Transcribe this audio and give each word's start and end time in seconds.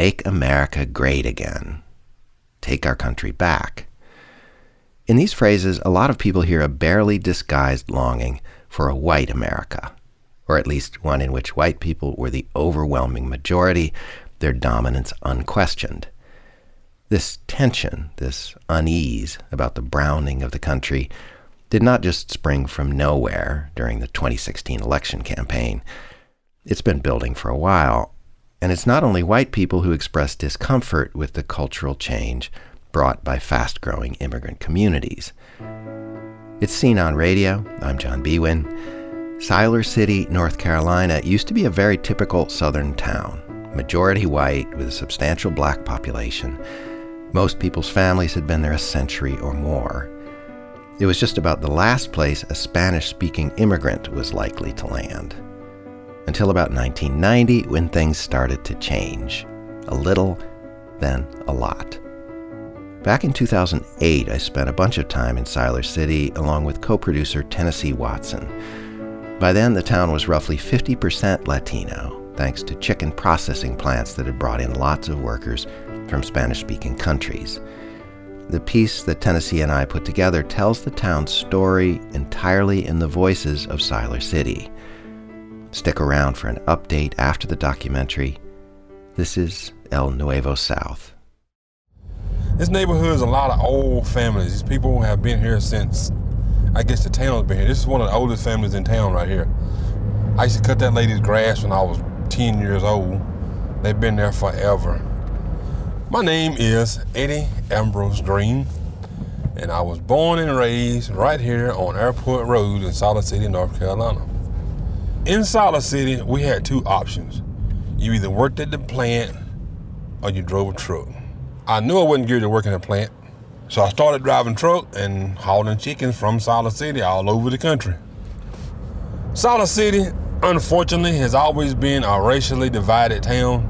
make 0.00 0.26
America 0.26 0.86
great 0.86 1.26
again, 1.26 1.82
take 2.62 2.86
our 2.86 2.96
country 2.96 3.30
back. 3.30 3.86
In 5.06 5.18
these 5.18 5.34
phrases, 5.34 5.78
a 5.84 5.90
lot 5.90 6.08
of 6.08 6.16
people 6.16 6.40
hear 6.40 6.62
a 6.62 6.70
barely 6.70 7.18
disguised 7.18 7.90
longing 7.90 8.40
for 8.66 8.88
a 8.88 8.96
white 8.96 9.28
America, 9.28 9.92
or 10.48 10.56
at 10.56 10.66
least 10.66 11.04
one 11.04 11.20
in 11.20 11.32
which 11.32 11.54
white 11.54 11.80
people 11.80 12.14
were 12.16 12.30
the 12.30 12.46
overwhelming 12.56 13.28
majority, 13.28 13.92
their 14.38 14.54
dominance 14.54 15.12
unquestioned. 15.22 16.08
This 17.10 17.36
tension, 17.46 18.08
this 18.16 18.54
unease 18.70 19.36
about 19.52 19.74
the 19.74 19.82
browning 19.82 20.42
of 20.42 20.52
the 20.52 20.58
country, 20.58 21.10
did 21.68 21.82
not 21.82 22.00
just 22.00 22.30
spring 22.30 22.64
from 22.64 22.90
nowhere 22.90 23.70
during 23.74 24.00
the 24.00 24.08
2016 24.08 24.80
election 24.80 25.20
campaign. 25.20 25.82
It's 26.64 26.80
been 26.80 27.00
building 27.00 27.34
for 27.34 27.50
a 27.50 27.58
while, 27.58 28.14
and 28.60 28.70
it's 28.70 28.86
not 28.86 29.02
only 29.02 29.22
white 29.22 29.52
people 29.52 29.82
who 29.82 29.92
express 29.92 30.34
discomfort 30.34 31.14
with 31.14 31.32
the 31.32 31.42
cultural 31.42 31.94
change 31.94 32.52
brought 32.92 33.24
by 33.24 33.38
fast 33.38 33.80
growing 33.80 34.14
immigrant 34.14 34.60
communities. 34.60 35.32
It's 36.60 36.72
seen 36.72 36.98
on 36.98 37.14
radio. 37.14 37.64
I'm 37.80 37.96
John 37.96 38.22
Biewen. 38.22 38.64
Siler 39.38 39.84
City, 39.84 40.26
North 40.26 40.58
Carolina 40.58 41.20
used 41.24 41.48
to 41.48 41.54
be 41.54 41.64
a 41.64 41.70
very 41.70 41.96
typical 41.96 42.48
southern 42.50 42.94
town, 42.94 43.40
majority 43.74 44.26
white 44.26 44.68
with 44.76 44.88
a 44.88 44.92
substantial 44.92 45.50
black 45.50 45.86
population. 45.86 46.62
Most 47.32 47.58
people's 47.58 47.88
families 47.88 48.34
had 48.34 48.46
been 48.46 48.60
there 48.60 48.72
a 48.72 48.78
century 48.78 49.38
or 49.38 49.54
more. 49.54 50.10
It 50.98 51.06
was 51.06 51.18
just 51.18 51.38
about 51.38 51.62
the 51.62 51.70
last 51.70 52.12
place 52.12 52.42
a 52.42 52.54
Spanish 52.54 53.06
speaking 53.06 53.50
immigrant 53.56 54.12
was 54.12 54.34
likely 54.34 54.74
to 54.74 54.86
land. 54.86 55.34
Until 56.26 56.50
about 56.50 56.70
1990, 56.70 57.68
when 57.68 57.88
things 57.88 58.18
started 58.18 58.64
to 58.64 58.74
change. 58.76 59.46
A 59.88 59.94
little, 59.94 60.38
then 60.98 61.26
a 61.46 61.52
lot. 61.52 61.98
Back 63.02 63.24
in 63.24 63.32
2008, 63.32 64.28
I 64.28 64.36
spent 64.36 64.68
a 64.68 64.74
bunch 64.74 64.98
of 64.98 65.08
time 65.08 65.38
in 65.38 65.44
Siler 65.44 65.84
City 65.84 66.30
along 66.36 66.64
with 66.64 66.82
co 66.82 66.98
producer 66.98 67.42
Tennessee 67.42 67.94
Watson. 67.94 68.46
By 69.40 69.54
then, 69.54 69.72
the 69.72 69.82
town 69.82 70.12
was 70.12 70.28
roughly 70.28 70.58
50% 70.58 71.48
Latino, 71.48 72.30
thanks 72.36 72.62
to 72.64 72.74
chicken 72.74 73.10
processing 73.10 73.74
plants 73.74 74.12
that 74.14 74.26
had 74.26 74.38
brought 74.38 74.60
in 74.60 74.74
lots 74.74 75.08
of 75.08 75.22
workers 75.22 75.66
from 76.08 76.22
Spanish 76.22 76.60
speaking 76.60 76.94
countries. 76.94 77.58
The 78.50 78.60
piece 78.60 79.04
that 79.04 79.22
Tennessee 79.22 79.62
and 79.62 79.72
I 79.72 79.86
put 79.86 80.04
together 80.04 80.42
tells 80.42 80.82
the 80.82 80.90
town's 80.90 81.30
story 81.30 82.00
entirely 82.12 82.84
in 82.84 82.98
the 82.98 83.08
voices 83.08 83.66
of 83.68 83.78
Siler 83.78 84.22
City. 84.22 84.70
Stick 85.72 86.00
around 86.00 86.36
for 86.36 86.48
an 86.48 86.56
update 86.66 87.14
after 87.16 87.46
the 87.46 87.54
documentary. 87.54 88.38
This 89.14 89.36
is 89.36 89.72
El 89.92 90.10
Nuevo 90.10 90.56
South. 90.56 91.14
This 92.56 92.68
neighborhood 92.68 93.14
is 93.14 93.20
a 93.20 93.26
lot 93.26 93.52
of 93.52 93.60
old 93.60 94.06
families. 94.08 94.50
These 94.50 94.68
people 94.68 95.00
have 95.00 95.22
been 95.22 95.38
here 95.38 95.60
since, 95.60 96.10
I 96.74 96.82
guess 96.82 97.04
the 97.04 97.10
town's 97.10 97.46
been 97.46 97.58
here. 97.58 97.68
This 97.68 97.78
is 97.78 97.86
one 97.86 98.00
of 98.00 98.08
the 98.08 98.12
oldest 98.14 98.42
families 98.42 98.74
in 98.74 98.82
town 98.82 99.12
right 99.12 99.28
here. 99.28 99.48
I 100.36 100.44
used 100.44 100.56
to 100.56 100.62
cut 100.62 100.80
that 100.80 100.92
lady's 100.92 101.20
grass 101.20 101.62
when 101.62 101.70
I 101.70 101.82
was 101.82 102.02
10 102.30 102.60
years 102.60 102.82
old. 102.82 103.20
They've 103.82 103.98
been 103.98 104.16
there 104.16 104.32
forever. 104.32 105.00
My 106.10 106.22
name 106.22 106.54
is 106.58 106.98
Eddie 107.14 107.46
Ambrose 107.70 108.20
Green, 108.20 108.66
and 109.56 109.70
I 109.70 109.82
was 109.82 110.00
born 110.00 110.40
and 110.40 110.56
raised 110.56 111.10
right 111.12 111.40
here 111.40 111.70
on 111.70 111.96
Airport 111.96 112.48
Road 112.48 112.82
in 112.82 112.88
Siler 112.88 113.22
City, 113.22 113.46
North 113.46 113.78
Carolina. 113.78 114.26
In 115.26 115.40
Siler 115.40 115.82
City, 115.82 116.22
we 116.22 116.40
had 116.42 116.64
two 116.64 116.82
options. 116.86 117.42
You 117.98 118.14
either 118.14 118.30
worked 118.30 118.58
at 118.58 118.70
the 118.70 118.78
plant 118.78 119.36
or 120.22 120.30
you 120.30 120.40
drove 120.40 120.70
a 120.70 120.72
truck. 120.72 121.08
I 121.66 121.80
knew 121.80 121.98
I 121.98 122.04
wasn't 122.04 122.26
geared 122.26 122.40
to 122.40 122.48
work 122.48 122.64
in 122.64 122.72
a 122.72 122.80
plant, 122.80 123.10
so 123.68 123.82
I 123.82 123.90
started 123.90 124.22
driving 124.24 124.54
truck 124.54 124.86
and 124.96 125.36
hauling 125.36 125.76
chickens 125.76 126.18
from 126.18 126.38
Siler 126.38 126.72
City 126.72 127.02
all 127.02 127.28
over 127.28 127.50
the 127.50 127.58
country. 127.58 127.96
Siler 129.32 129.66
City, 129.66 130.06
unfortunately, 130.42 131.18
has 131.18 131.34
always 131.34 131.74
been 131.74 132.02
a 132.02 132.22
racially 132.22 132.70
divided 132.70 133.22
town. 133.22 133.66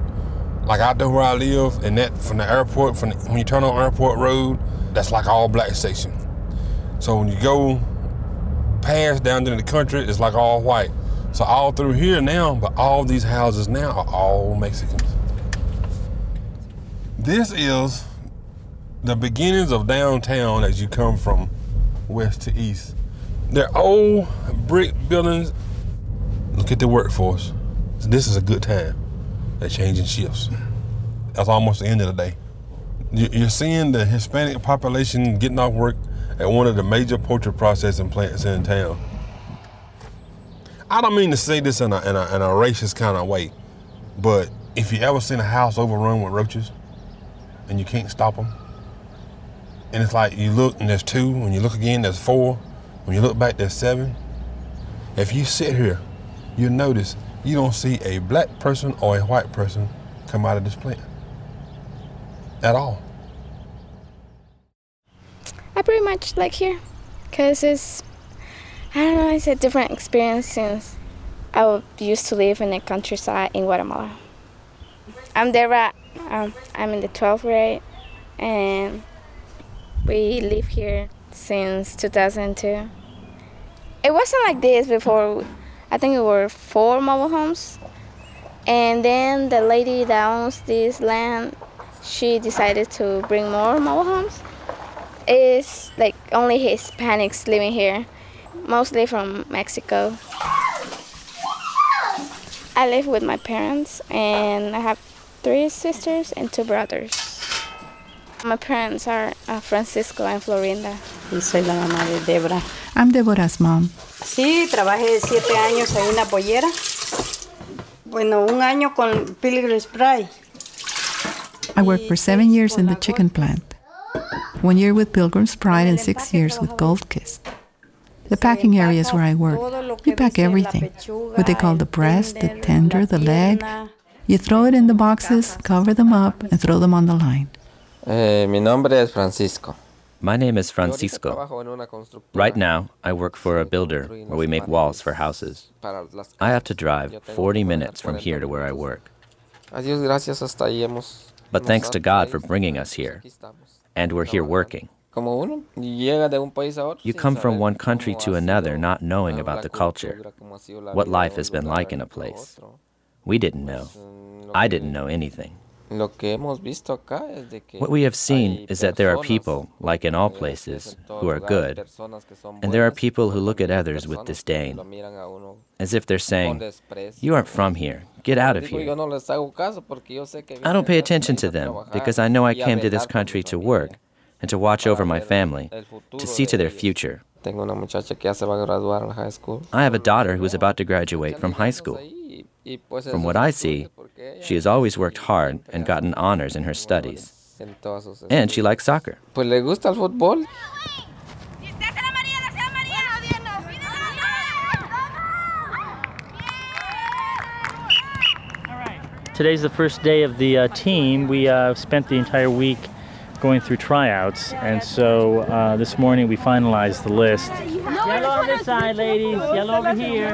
Like 0.66 0.78
out 0.78 0.98
there 0.98 1.08
where 1.08 1.24
I 1.24 1.34
live, 1.34 1.82
and 1.82 1.98
that 1.98 2.16
from 2.16 2.36
the 2.36 2.48
airport, 2.48 2.97
from 2.97 3.10
the, 3.10 3.16
when 3.28 3.38
you 3.38 3.44
turn 3.44 3.64
on 3.64 3.76
Airport 3.76 4.20
Road, 4.20 4.60
that's 4.94 5.10
like 5.10 5.26
all 5.26 5.48
black 5.48 5.72
section. 5.74 6.12
So 7.00 7.19
when 7.19 7.26
you 7.26 7.41
go 7.42 7.80
past 8.82 9.24
down 9.24 9.38
into 9.38 9.56
the 9.56 9.69
country, 9.69 10.00
it's 10.00 10.20
like 10.20 10.34
all 10.34 10.62
white. 10.62 10.92
So 11.32 11.44
all 11.44 11.72
through 11.72 11.92
here 11.92 12.20
now, 12.20 12.54
but 12.54 12.76
all 12.76 13.04
these 13.04 13.22
houses 13.22 13.68
now 13.68 13.91
are 13.91 14.08
all 14.08 14.54
Mexicans. 14.54 15.02
This 17.18 17.52
is 17.52 18.04
the 19.04 19.14
beginnings 19.14 19.72
of 19.72 19.86
downtown 19.86 20.64
as 20.64 20.80
you 20.80 20.88
come 20.88 21.16
from 21.16 21.48
west 22.08 22.42
to 22.42 22.54
east. 22.54 22.94
They're 23.50 23.74
old 23.76 24.28
brick 24.66 24.94
buildings. 25.08 25.52
Look 26.54 26.72
at 26.72 26.78
the 26.78 26.88
workforce. 26.88 27.52
This 28.00 28.26
is 28.26 28.36
a 28.36 28.41
good 28.41 28.62
time. 28.62 28.97
They're 29.58 29.68
changing 29.68 30.06
shifts. 30.06 30.50
That's 31.32 31.48
almost 31.48 31.80
the 31.80 31.86
end 31.86 32.00
of 32.00 32.16
the 32.16 32.24
day. 32.24 32.36
You're 33.12 33.50
seeing 33.50 33.92
the 33.92 34.04
Hispanic 34.04 34.62
population 34.62 35.38
getting 35.38 35.58
off 35.58 35.72
work 35.72 35.97
at 36.38 36.48
one 36.50 36.66
of 36.66 36.76
the 36.76 36.82
major 36.82 37.18
poultry 37.18 37.52
processing 37.52 38.08
plants 38.08 38.44
in 38.44 38.62
town. 38.62 38.98
I 40.90 41.00
don't 41.00 41.14
mean 41.14 41.30
to 41.30 41.36
say 41.36 41.60
this 41.60 41.80
in 41.80 41.92
a, 41.92 42.00
in 42.00 42.16
a, 42.16 42.34
in 42.34 42.42
a 42.42 42.48
racist 42.48 42.96
kind 42.96 43.16
of 43.16 43.28
way, 43.28 43.52
but 44.18 44.50
if 44.74 44.92
you 44.92 44.98
ever 45.00 45.20
seen 45.20 45.38
a 45.38 45.44
house 45.44 45.78
overrun 45.78 46.22
with 46.22 46.32
roaches, 46.32 46.72
and 47.70 47.78
you 47.78 47.84
can't 47.84 48.10
stop 48.10 48.36
them. 48.36 48.48
And 49.92 50.02
it's 50.02 50.12
like 50.12 50.36
you 50.36 50.50
look 50.50 50.78
and 50.80 50.90
there's 50.90 51.02
two, 51.02 51.30
when 51.30 51.52
you 51.52 51.60
look 51.60 51.74
again, 51.74 52.02
there's 52.02 52.18
four, 52.18 52.56
when 53.04 53.14
you 53.14 53.22
look 53.22 53.38
back, 53.38 53.56
there's 53.56 53.72
seven. 53.72 54.14
If 55.16 55.32
you 55.32 55.44
sit 55.44 55.74
here, 55.74 56.00
you'll 56.56 56.72
notice 56.72 57.16
you 57.44 57.54
don't 57.54 57.72
see 57.72 57.98
a 58.04 58.18
black 58.18 58.58
person 58.58 58.94
or 59.00 59.16
a 59.16 59.20
white 59.20 59.52
person 59.52 59.88
come 60.26 60.44
out 60.44 60.56
of 60.56 60.64
this 60.64 60.74
plant 60.74 61.00
at 62.62 62.74
all. 62.74 63.00
I 65.76 65.82
pretty 65.82 66.04
much 66.04 66.36
like 66.36 66.52
here 66.52 66.78
because 67.30 67.62
it's, 67.62 68.02
I 68.92 68.98
don't 68.98 69.16
know, 69.18 69.30
it's 69.30 69.46
a 69.46 69.54
different 69.54 69.92
experience 69.92 70.46
since 70.46 70.96
I 71.54 71.80
used 71.98 72.26
to 72.26 72.34
live 72.34 72.60
in 72.60 72.70
the 72.70 72.80
countryside 72.80 73.52
in 73.54 73.64
Guatemala. 73.64 74.16
I'm 75.36 75.52
there 75.52 75.72
um, 76.28 76.52
I'm 76.74 76.90
in 76.90 77.00
the 77.00 77.08
12th 77.08 77.42
grade, 77.42 77.82
and 78.36 79.04
we 80.04 80.40
live 80.40 80.66
here 80.66 81.08
since 81.30 81.94
2002. 81.94 82.90
It 84.02 84.12
wasn't 84.12 84.42
like 84.48 84.60
this 84.60 84.88
before. 84.88 85.44
I 85.92 85.98
think 85.98 86.16
it 86.16 86.24
were 86.24 86.48
four 86.48 87.00
mobile 87.00 87.28
homes, 87.28 87.78
and 88.66 89.04
then 89.04 89.50
the 89.50 89.60
lady 89.60 90.02
that 90.02 90.26
owns 90.32 90.62
this 90.62 91.00
land, 91.00 91.54
she 92.02 92.40
decided 92.40 92.90
to 92.92 93.24
bring 93.28 93.52
more 93.52 93.78
mobile 93.78 94.02
homes. 94.02 94.42
It's 95.28 95.96
like 95.96 96.16
only 96.32 96.58
Hispanics 96.58 97.46
living 97.46 97.70
here, 97.70 98.06
mostly 98.70 99.04
from 99.04 99.44
Mexico. 99.50 100.16
I 102.76 102.88
live 102.88 103.08
with 103.08 103.22
my 103.22 103.36
parents, 103.36 104.00
and 104.08 104.75
I 104.75 104.78
have 104.78 104.98
three 105.42 105.69
sisters 105.69 106.32
and 106.32 106.50
two 106.53 106.64
brothers. 106.64 107.10
My 108.44 108.56
parents 108.56 109.06
are 109.06 109.34
uh, 109.48 109.60
Francisco 109.60 110.25
and 110.25 110.41
Florinda. 110.41 110.97
Y 111.30 111.41
soy 111.41 111.60
la 111.62 111.75
mamá 111.75 112.06
de 112.06 112.20
Debra. 112.20 112.62
I'm 112.97 113.10
Deborah's 113.10 113.60
mom. 113.60 113.91
Sí, 114.22 114.66
trabajé 114.70 115.20
siete 115.20 115.56
años 115.59 115.94
en 115.97 116.06
una 116.14 116.25
pollera. 116.25 116.69
Bueno, 118.04 118.47
un 118.47 118.62
año 118.62 118.94
con 118.94 119.34
Pilgrim's 119.41 119.86
Pride. 119.86 120.28
I 121.76 121.83
worked 121.83 122.06
for 122.09 122.16
seven 122.16 122.50
years 122.53 122.78
in 122.78 122.86
the 122.86 122.97
chicken 122.97 123.30
plant. 123.30 123.74
One 124.62 124.78
year 124.78 124.94
with 124.94 125.12
Pilgrim's 125.12 125.56
Pride 125.56 125.86
and 125.86 126.00
six 126.00 126.33
years 126.33 126.60
with 126.60 126.77
Gold 126.77 127.09
Kist. 127.09 127.47
The 128.30 128.36
packing 128.36 128.78
area 128.78 129.00
is 129.00 129.12
where 129.12 129.24
I 129.24 129.34
work. 129.34 129.59
You 130.06 130.15
pack 130.15 130.38
everything. 130.38 130.84
What 131.34 131.47
they 131.47 131.54
call 131.54 131.74
the 131.74 131.84
breast, 131.84 132.38
the 132.41 132.60
tender, 132.60 133.04
the 133.04 133.18
leg, 133.18 133.65
you 134.28 134.38
throw 134.38 134.65
it 134.66 134.74
in 134.74 134.86
the 134.86 134.94
boxes, 134.94 135.59
cover 135.65 135.92
them 135.92 136.12
up, 136.12 136.44
and 136.44 136.60
throw 136.60 136.78
them 136.78 136.94
on 136.94 137.06
the 137.06 137.15
line. 137.15 137.48
Eh, 138.06 138.47
mi 138.47 138.60
nombre 138.60 138.92
es 138.94 139.10
Francisco. 139.10 139.74
My 140.21 140.36
name 140.36 140.56
is 140.59 140.71
Francisco. 140.71 141.30
Right 142.32 142.56
now, 142.56 142.91
I 143.03 143.12
work 143.12 143.36
for 143.36 143.59
a 143.59 143.65
builder 143.65 144.04
where 144.28 144.38
we 144.38 144.47
make 144.47 144.68
walls 144.68 145.00
for 145.00 145.15
houses. 145.15 145.68
I 145.82 146.50
have 146.50 146.62
to 146.65 146.74
drive 146.74 147.21
40 147.24 147.65
minutes 147.65 148.00
from 148.00 148.18
here 148.18 148.38
to 148.38 148.47
where 148.47 148.65
I 148.65 148.72
work. 148.72 149.10
But 151.50 151.66
thanks 151.66 151.88
to 151.91 151.98
God 151.98 152.28
for 152.30 152.38
bringing 152.38 152.78
us 152.78 152.92
here. 152.92 153.22
And 153.97 154.12
we're 154.12 154.24
here 154.27 154.44
working. 154.44 154.88
You 157.03 157.15
come 157.15 157.36
from 157.36 157.59
one 157.59 157.74
country 157.74 158.15
to 158.21 158.34
another 158.34 158.78
not 158.78 159.03
knowing 159.03 159.41
about 159.41 159.62
the 159.62 159.68
culture, 159.68 160.22
what 160.68 161.09
life 161.09 161.36
has 161.36 161.51
been 161.51 161.66
like 161.66 161.92
in 161.92 162.01
a 162.01 162.07
place. 162.07 162.59
We 163.24 163.39
didn't 163.39 163.65
know. 163.65 163.89
I 164.54 164.68
didn't 164.68 164.92
know 164.92 165.07
anything. 165.07 165.57
What 165.91 167.91
we 167.91 168.03
have 168.03 168.15
seen 168.15 168.66
is 168.68 168.78
that 168.78 168.95
there 168.95 169.10
are 169.10 169.21
people, 169.21 169.68
like 169.80 170.04
in 170.04 170.15
all 170.15 170.30
places, 170.30 170.97
who 171.09 171.28
are 171.28 171.41
good, 171.41 171.84
and 172.63 172.72
there 172.72 172.86
are 172.86 172.92
people 172.92 173.30
who 173.30 173.41
look 173.41 173.60
at 173.60 173.72
others 173.72 174.06
with 174.06 174.24
disdain, 174.24 174.78
as 175.80 175.92
if 175.92 176.06
they're 176.06 176.21
saying, 176.21 176.63
You 177.21 177.34
aren't 177.34 177.48
from 177.48 177.74
here, 177.74 178.04
get 178.22 178.39
out 178.39 178.56
of 178.56 178.68
here. 178.68 178.89
I 178.89 180.72
don't 180.72 180.86
pay 180.86 180.98
attention 180.98 181.34
to 181.36 181.51
them 181.51 181.74
because 181.92 182.21
I 182.21 182.28
know 182.28 182.47
I 182.47 182.54
came 182.54 182.78
to 182.78 182.91
this 182.91 183.06
country 183.06 183.42
to 183.45 183.59
work 183.59 183.91
and 184.41 184.48
to 184.48 184.59
watch 184.59 184.87
over 184.87 185.04
my 185.04 185.21
family, 185.21 185.71
to 186.19 186.27
see 186.27 186.47
to 186.47 186.57
their 186.57 186.71
future. 186.71 187.22
I 189.72 189.83
have 189.83 189.95
a 189.95 189.98
daughter 189.98 190.37
who 190.37 190.45
is 190.45 190.54
about 190.54 190.77
to 190.77 190.84
graduate 190.84 191.39
from 191.39 191.53
high 191.53 191.71
school. 191.71 191.98
From 193.03 193.22
what 193.22 193.37
I 193.37 193.51
see, 193.51 193.89
she 194.42 194.54
has 194.54 194.66
always 194.66 194.98
worked 194.98 195.19
hard 195.19 195.60
and 195.71 195.87
gotten 195.87 196.13
honors 196.15 196.54
in 196.54 196.65
her 196.65 196.75
studies. 196.75 197.33
And 198.28 198.51
she 198.51 198.63
likes 198.63 198.84
soccer. 198.84 199.19
Today's 209.34 209.63
the 209.63 209.71
first 209.71 210.03
day 210.03 210.22
of 210.22 210.37
the 210.37 210.59
uh, 210.59 210.69
team. 210.69 211.27
We 211.27 211.48
uh, 211.48 211.72
spent 211.72 212.09
the 212.09 212.16
entire 212.16 212.51
week 212.51 212.78
going 213.41 213.60
through 213.60 213.78
tryouts, 213.78 214.53
and 214.53 214.83
so 214.83 215.41
uh, 215.41 215.77
this 215.77 215.98
morning 215.98 216.28
we 216.28 216.37
finalized 216.37 217.03
the 217.03 217.13
list. 217.13 217.51
Yellow 217.51 218.28
on 218.28 218.47
this 218.47 218.65
side, 218.65 218.97
ladies. 218.97 219.39
Yellow 219.54 219.78
over 219.78 219.95
here. 219.95 220.28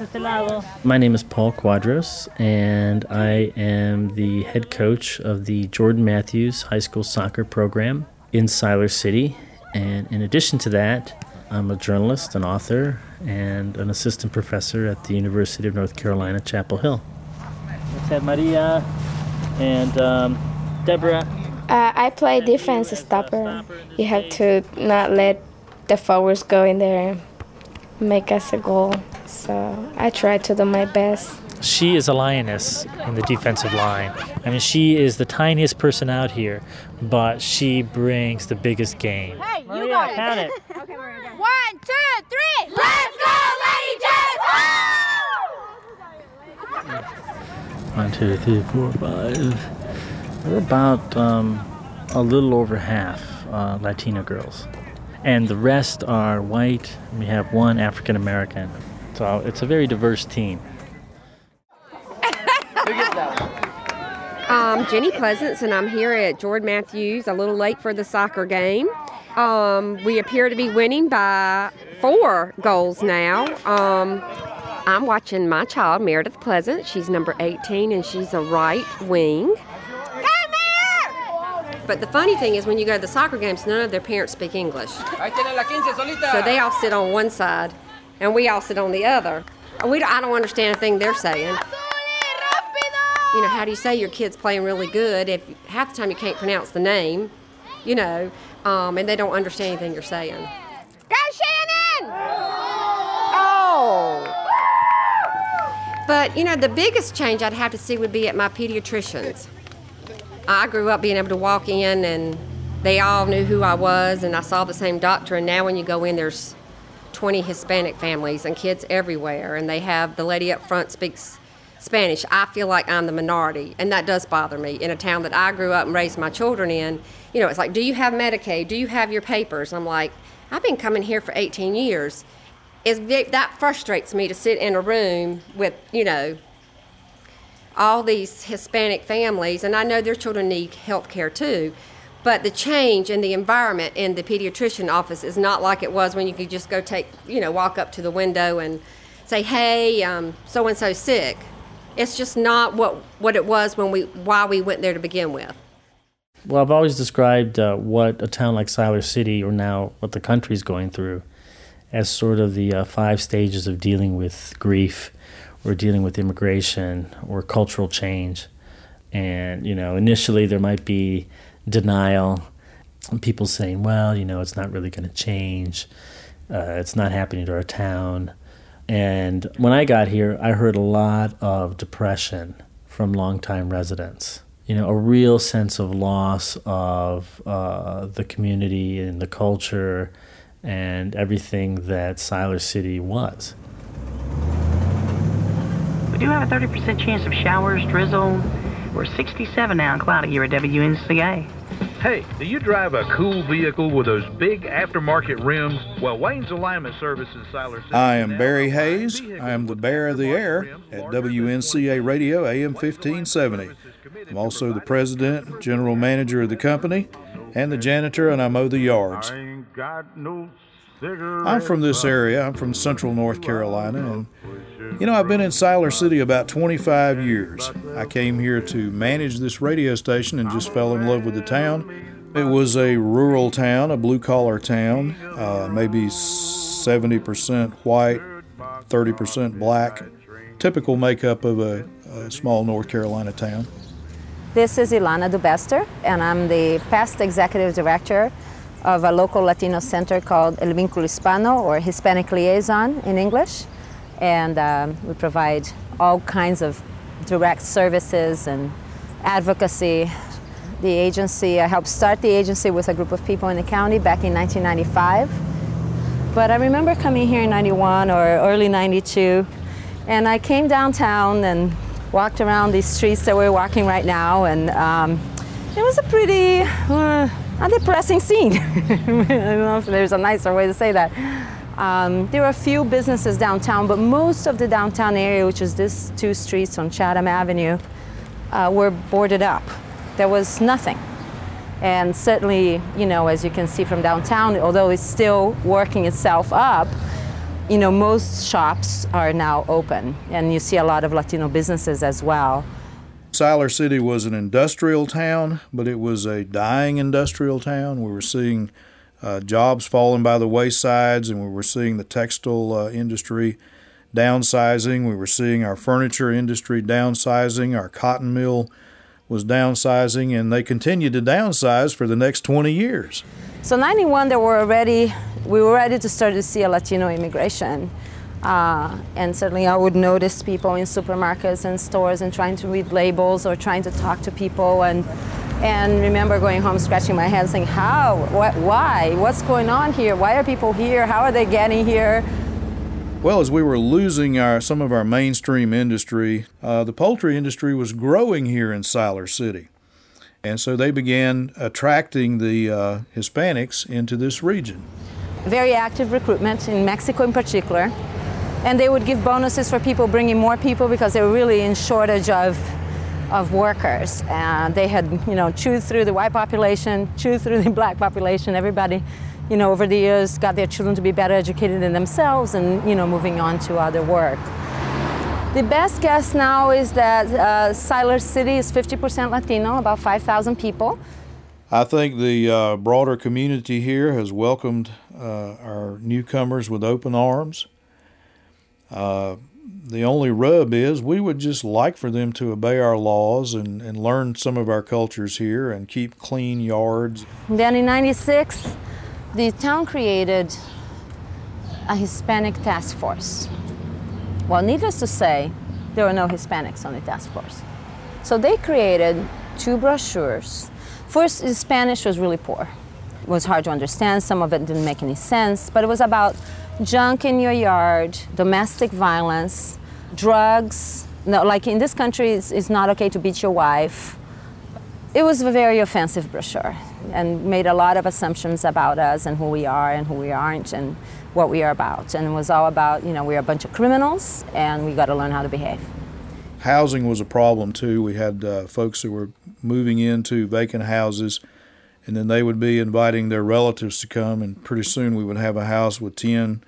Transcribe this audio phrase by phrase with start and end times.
[0.00, 0.62] este lado.
[0.84, 6.62] My name is Paul Cuadros, and I am the head coach of the Jordan Matthews
[6.62, 9.36] High School Soccer Program in Siler City.
[9.74, 15.04] And in addition to that, I'm a journalist, an author, and an assistant professor at
[15.04, 17.02] the University of North Carolina, Chapel Hill.
[17.94, 18.84] Let's have Maria
[19.58, 20.38] and um,
[20.84, 21.26] Deborah.
[21.68, 23.64] Uh, I play defense stopper.
[23.96, 25.42] You have to not let
[25.88, 27.20] the forwards go in there and
[28.00, 28.94] make us a goal.
[29.26, 31.40] So I try to do my best.
[31.62, 34.12] She is a lioness in the defensive line.
[34.44, 36.62] I mean, she is the tiniest person out here,
[37.02, 39.38] but she brings the biggest game.
[39.38, 40.16] Hey, you Maria, got it.
[40.16, 40.52] Count it.
[40.82, 41.38] okay, we're done.
[41.38, 42.74] One, two, three.
[42.76, 43.32] Let's go,
[43.66, 44.36] Lady Jets!
[47.96, 49.85] One, two, three, four, five.
[50.46, 51.60] We're about um,
[52.14, 54.66] a little over half uh, Latina girls
[55.26, 56.96] and the rest are white.
[57.18, 58.70] We have one African American.
[59.14, 60.60] So it's a very diverse team.
[64.48, 68.46] I'm Jenny Pleasance, and I'm here at Jordan Matthews, a little late for the soccer
[68.46, 68.88] game.
[69.34, 73.46] Um, we appear to be winning by four goals now.
[73.64, 74.22] Um,
[74.86, 76.86] I'm watching my child, Meredith Pleasance.
[76.88, 79.56] She's number 18, and she's a right wing.
[81.86, 84.00] But the funny thing is, when you go to the soccer games, none of their
[84.00, 84.90] parents speak English.
[84.90, 87.72] So they all sit on one side,
[88.20, 89.44] and we all sit on the other.
[89.84, 91.56] We I don't understand a thing they're saying.
[93.34, 96.10] You know, how do you say your kid's playing really good if half the time
[96.10, 97.30] you can't pronounce the name,
[97.84, 98.30] you know,
[98.64, 100.34] um, and they don't understand anything you're saying?
[100.34, 102.12] Go, Shannon!
[103.34, 104.26] Oh!
[106.06, 109.48] But, you know, the biggest change I'd have to see would be at my pediatrician's.
[110.48, 112.38] I grew up being able to walk in and
[112.82, 115.76] they all knew who I was and I saw the same doctor and now when
[115.76, 116.54] you go in there's
[117.14, 121.38] 20 Hispanic families and kids everywhere and they have the lady up front speaks
[121.80, 122.24] Spanish.
[122.30, 125.34] I feel like I'm the minority and that does bother me in a town that
[125.34, 127.02] I grew up and raised my children in.
[127.32, 128.68] You know, it's like, do you have Medicaid?
[128.68, 129.72] Do you have your papers?
[129.72, 130.12] I'm like,
[130.50, 132.24] I've been coming here for 18 years.
[132.84, 133.00] It's,
[133.32, 136.38] that frustrates me to sit in a room with, you know,
[137.76, 141.74] all these Hispanic families, and I know their children need health care too,
[142.22, 146.16] but the change in the environment in the pediatrician office is not like it was
[146.16, 148.80] when you could just go take, you know, walk up to the window and
[149.26, 150.00] say, hey,
[150.46, 151.36] so and so sick.
[151.96, 155.32] It's just not what, what it was when we, why we went there to begin
[155.32, 155.54] with.
[156.46, 160.20] Well, I've always described uh, what a town like Siler City, or now what the
[160.20, 161.22] country's going through,
[161.92, 165.12] as sort of the uh, five stages of dealing with grief
[165.66, 168.46] we're dealing with immigration or cultural change.
[169.12, 171.26] And, you know, initially there might be
[171.68, 172.40] denial,
[173.20, 175.88] people saying, well, you know, it's not really going to change,
[176.48, 178.32] uh, it's not happening to our town.
[178.88, 182.54] And when I got here, I heard a lot of depression
[182.86, 184.42] from longtime residents.
[184.66, 190.12] You know, a real sense of loss of uh, the community and the culture
[190.62, 193.54] and everything that Siler City was.
[196.16, 198.42] We do have a 30% chance of showers, drizzle.
[198.94, 201.46] We're 67 now and cloudy here at WNCA.
[202.00, 205.78] Hey, do you drive a cool vehicle with those big aftermarket rims?
[206.00, 207.92] Well, Wayne's Alignment Services Siler City.
[207.92, 209.20] I am Barry Hayes.
[209.20, 213.72] I am the bear of the air at WNCA Radio AM 1570.
[214.30, 217.08] I'm also the president, general manager of the company,
[217.54, 219.30] and the janitor, and I mow the yards.
[221.02, 222.42] I'm from this area.
[222.42, 224.26] I'm from central North Carolina, and
[224.98, 227.70] you know, I've been in Siler City about 25 years.
[227.94, 231.42] I came here to manage this radio station and just fell in love with the
[231.42, 232.32] town.
[232.34, 238.20] It was a rural town, a blue collar town, uh, maybe 70% white,
[238.88, 240.02] 30% black,
[240.58, 243.66] typical makeup of a, a small North Carolina town.
[244.54, 248.32] This is Ilana Dubester, and I'm the past executive director
[248.84, 253.64] of a local Latino center called El Vínculo Hispano, or Hispanic Liaison in English.
[254.18, 255.68] And um, we provide
[256.00, 256.82] all kinds of
[257.26, 258.72] direct services and
[259.22, 260.10] advocacy.
[260.82, 263.98] The agency, I helped start the agency with a group of people in the county
[263.98, 265.30] back in 1995.
[266.34, 269.46] But I remember coming here in 91 or early 92,
[270.06, 271.74] and I came downtown and
[272.12, 275.20] walked around these streets that we're walking right now, and um,
[275.76, 277.28] it was a pretty uh,
[277.60, 278.52] a depressing scene.
[278.56, 281.10] I don't know if there's a nicer way to say that.
[281.76, 285.74] Um, there were a few businesses downtown, but most of the downtown area, which is
[285.74, 287.78] these two streets on Chatham Avenue,
[288.50, 289.62] uh, were boarded up.
[290.16, 290.98] There was nothing.
[291.82, 296.50] And certainly, you know, as you can see from downtown, although it's still working itself
[296.52, 296.88] up,
[297.68, 302.02] you know, most shops are now open, and you see a lot of Latino businesses
[302.02, 302.64] as well.
[303.32, 308.02] Siler City was an industrial town, but it was a dying industrial town.
[308.02, 308.70] We were seeing
[309.26, 313.58] uh, jobs falling by the waysides, and we were seeing the textile uh, industry
[314.14, 315.08] downsizing.
[315.08, 317.76] We were seeing our furniture industry downsizing.
[317.76, 318.70] Our cotton mill
[319.28, 323.24] was downsizing, and they continued to downsize for the next 20 years.
[323.62, 325.12] So 91, there were already
[325.44, 327.90] we were ready to start to see a Latino immigration.
[328.44, 332.92] Uh, and certainly I would notice people in supermarkets and stores and trying to read
[332.92, 335.04] labels or trying to talk to people and
[335.62, 338.16] and remember going home scratching my head saying how?
[338.30, 339.14] What why?
[339.14, 340.14] What's going on here?
[340.14, 341.06] Why are people here?
[341.06, 342.22] How are they getting here?
[343.22, 347.74] Well, as we were losing our some of our mainstream industry, uh, the poultry industry
[347.74, 349.68] was growing here in Siler City,
[350.44, 354.82] and so they began attracting the uh, Hispanics into this region.
[355.44, 357.90] Very active recruitment in Mexico, in particular,
[358.64, 361.74] and they would give bonuses for people bringing more people because they were really in
[361.74, 362.58] shortage of
[363.30, 364.22] of workers.
[364.28, 368.54] And they had, you know, chewed through the white population, chewed through the black population.
[368.54, 369.02] Everybody
[369.50, 372.86] you know, over the years got their children to be better educated than themselves and,
[372.88, 374.38] you know, moving on to other work.
[375.54, 380.98] The best guess now is that uh, Siler City is 50% Latino, about 5,000 people.
[381.70, 387.66] I think the uh, broader community here has welcomed uh, our newcomers with open arms.
[388.90, 393.54] Uh, the only rub is we would just like for them to obey our laws
[393.54, 397.26] and, and learn some of our cultures here and keep clean yards.
[397.48, 398.76] Then in 96,
[399.34, 400.54] the town created
[401.88, 403.48] a Hispanic task force.
[404.48, 405.50] Well, needless to say,
[405.94, 407.62] there were no Hispanics on the task force.
[408.22, 409.26] So they created
[409.58, 410.70] two brochures.
[411.08, 412.68] First, Spanish was really poor.
[413.22, 416.00] It was hard to understand, some of it didn't make any sense, but it was
[416.00, 416.36] about
[416.82, 419.78] junk in your yard, domestic violence,
[420.14, 421.06] drugs.
[421.24, 424.18] No, like in this country, it's, it's not okay to beat your wife.
[425.14, 426.76] It was a very offensive brochure
[427.12, 430.30] and made a lot of assumptions about us and who we are and who we
[430.30, 430.94] aren't and
[431.32, 432.14] what we are about.
[432.14, 435.06] And it was all about, you know, we're a bunch of criminals and we got
[435.06, 435.80] to learn how to behave.
[436.60, 438.02] Housing was a problem too.
[438.02, 439.30] We had uh, folks who were
[439.62, 441.40] moving into vacant houses
[442.06, 445.36] and then they would be inviting their relatives to come and pretty soon we would
[445.36, 446.62] have a house with 10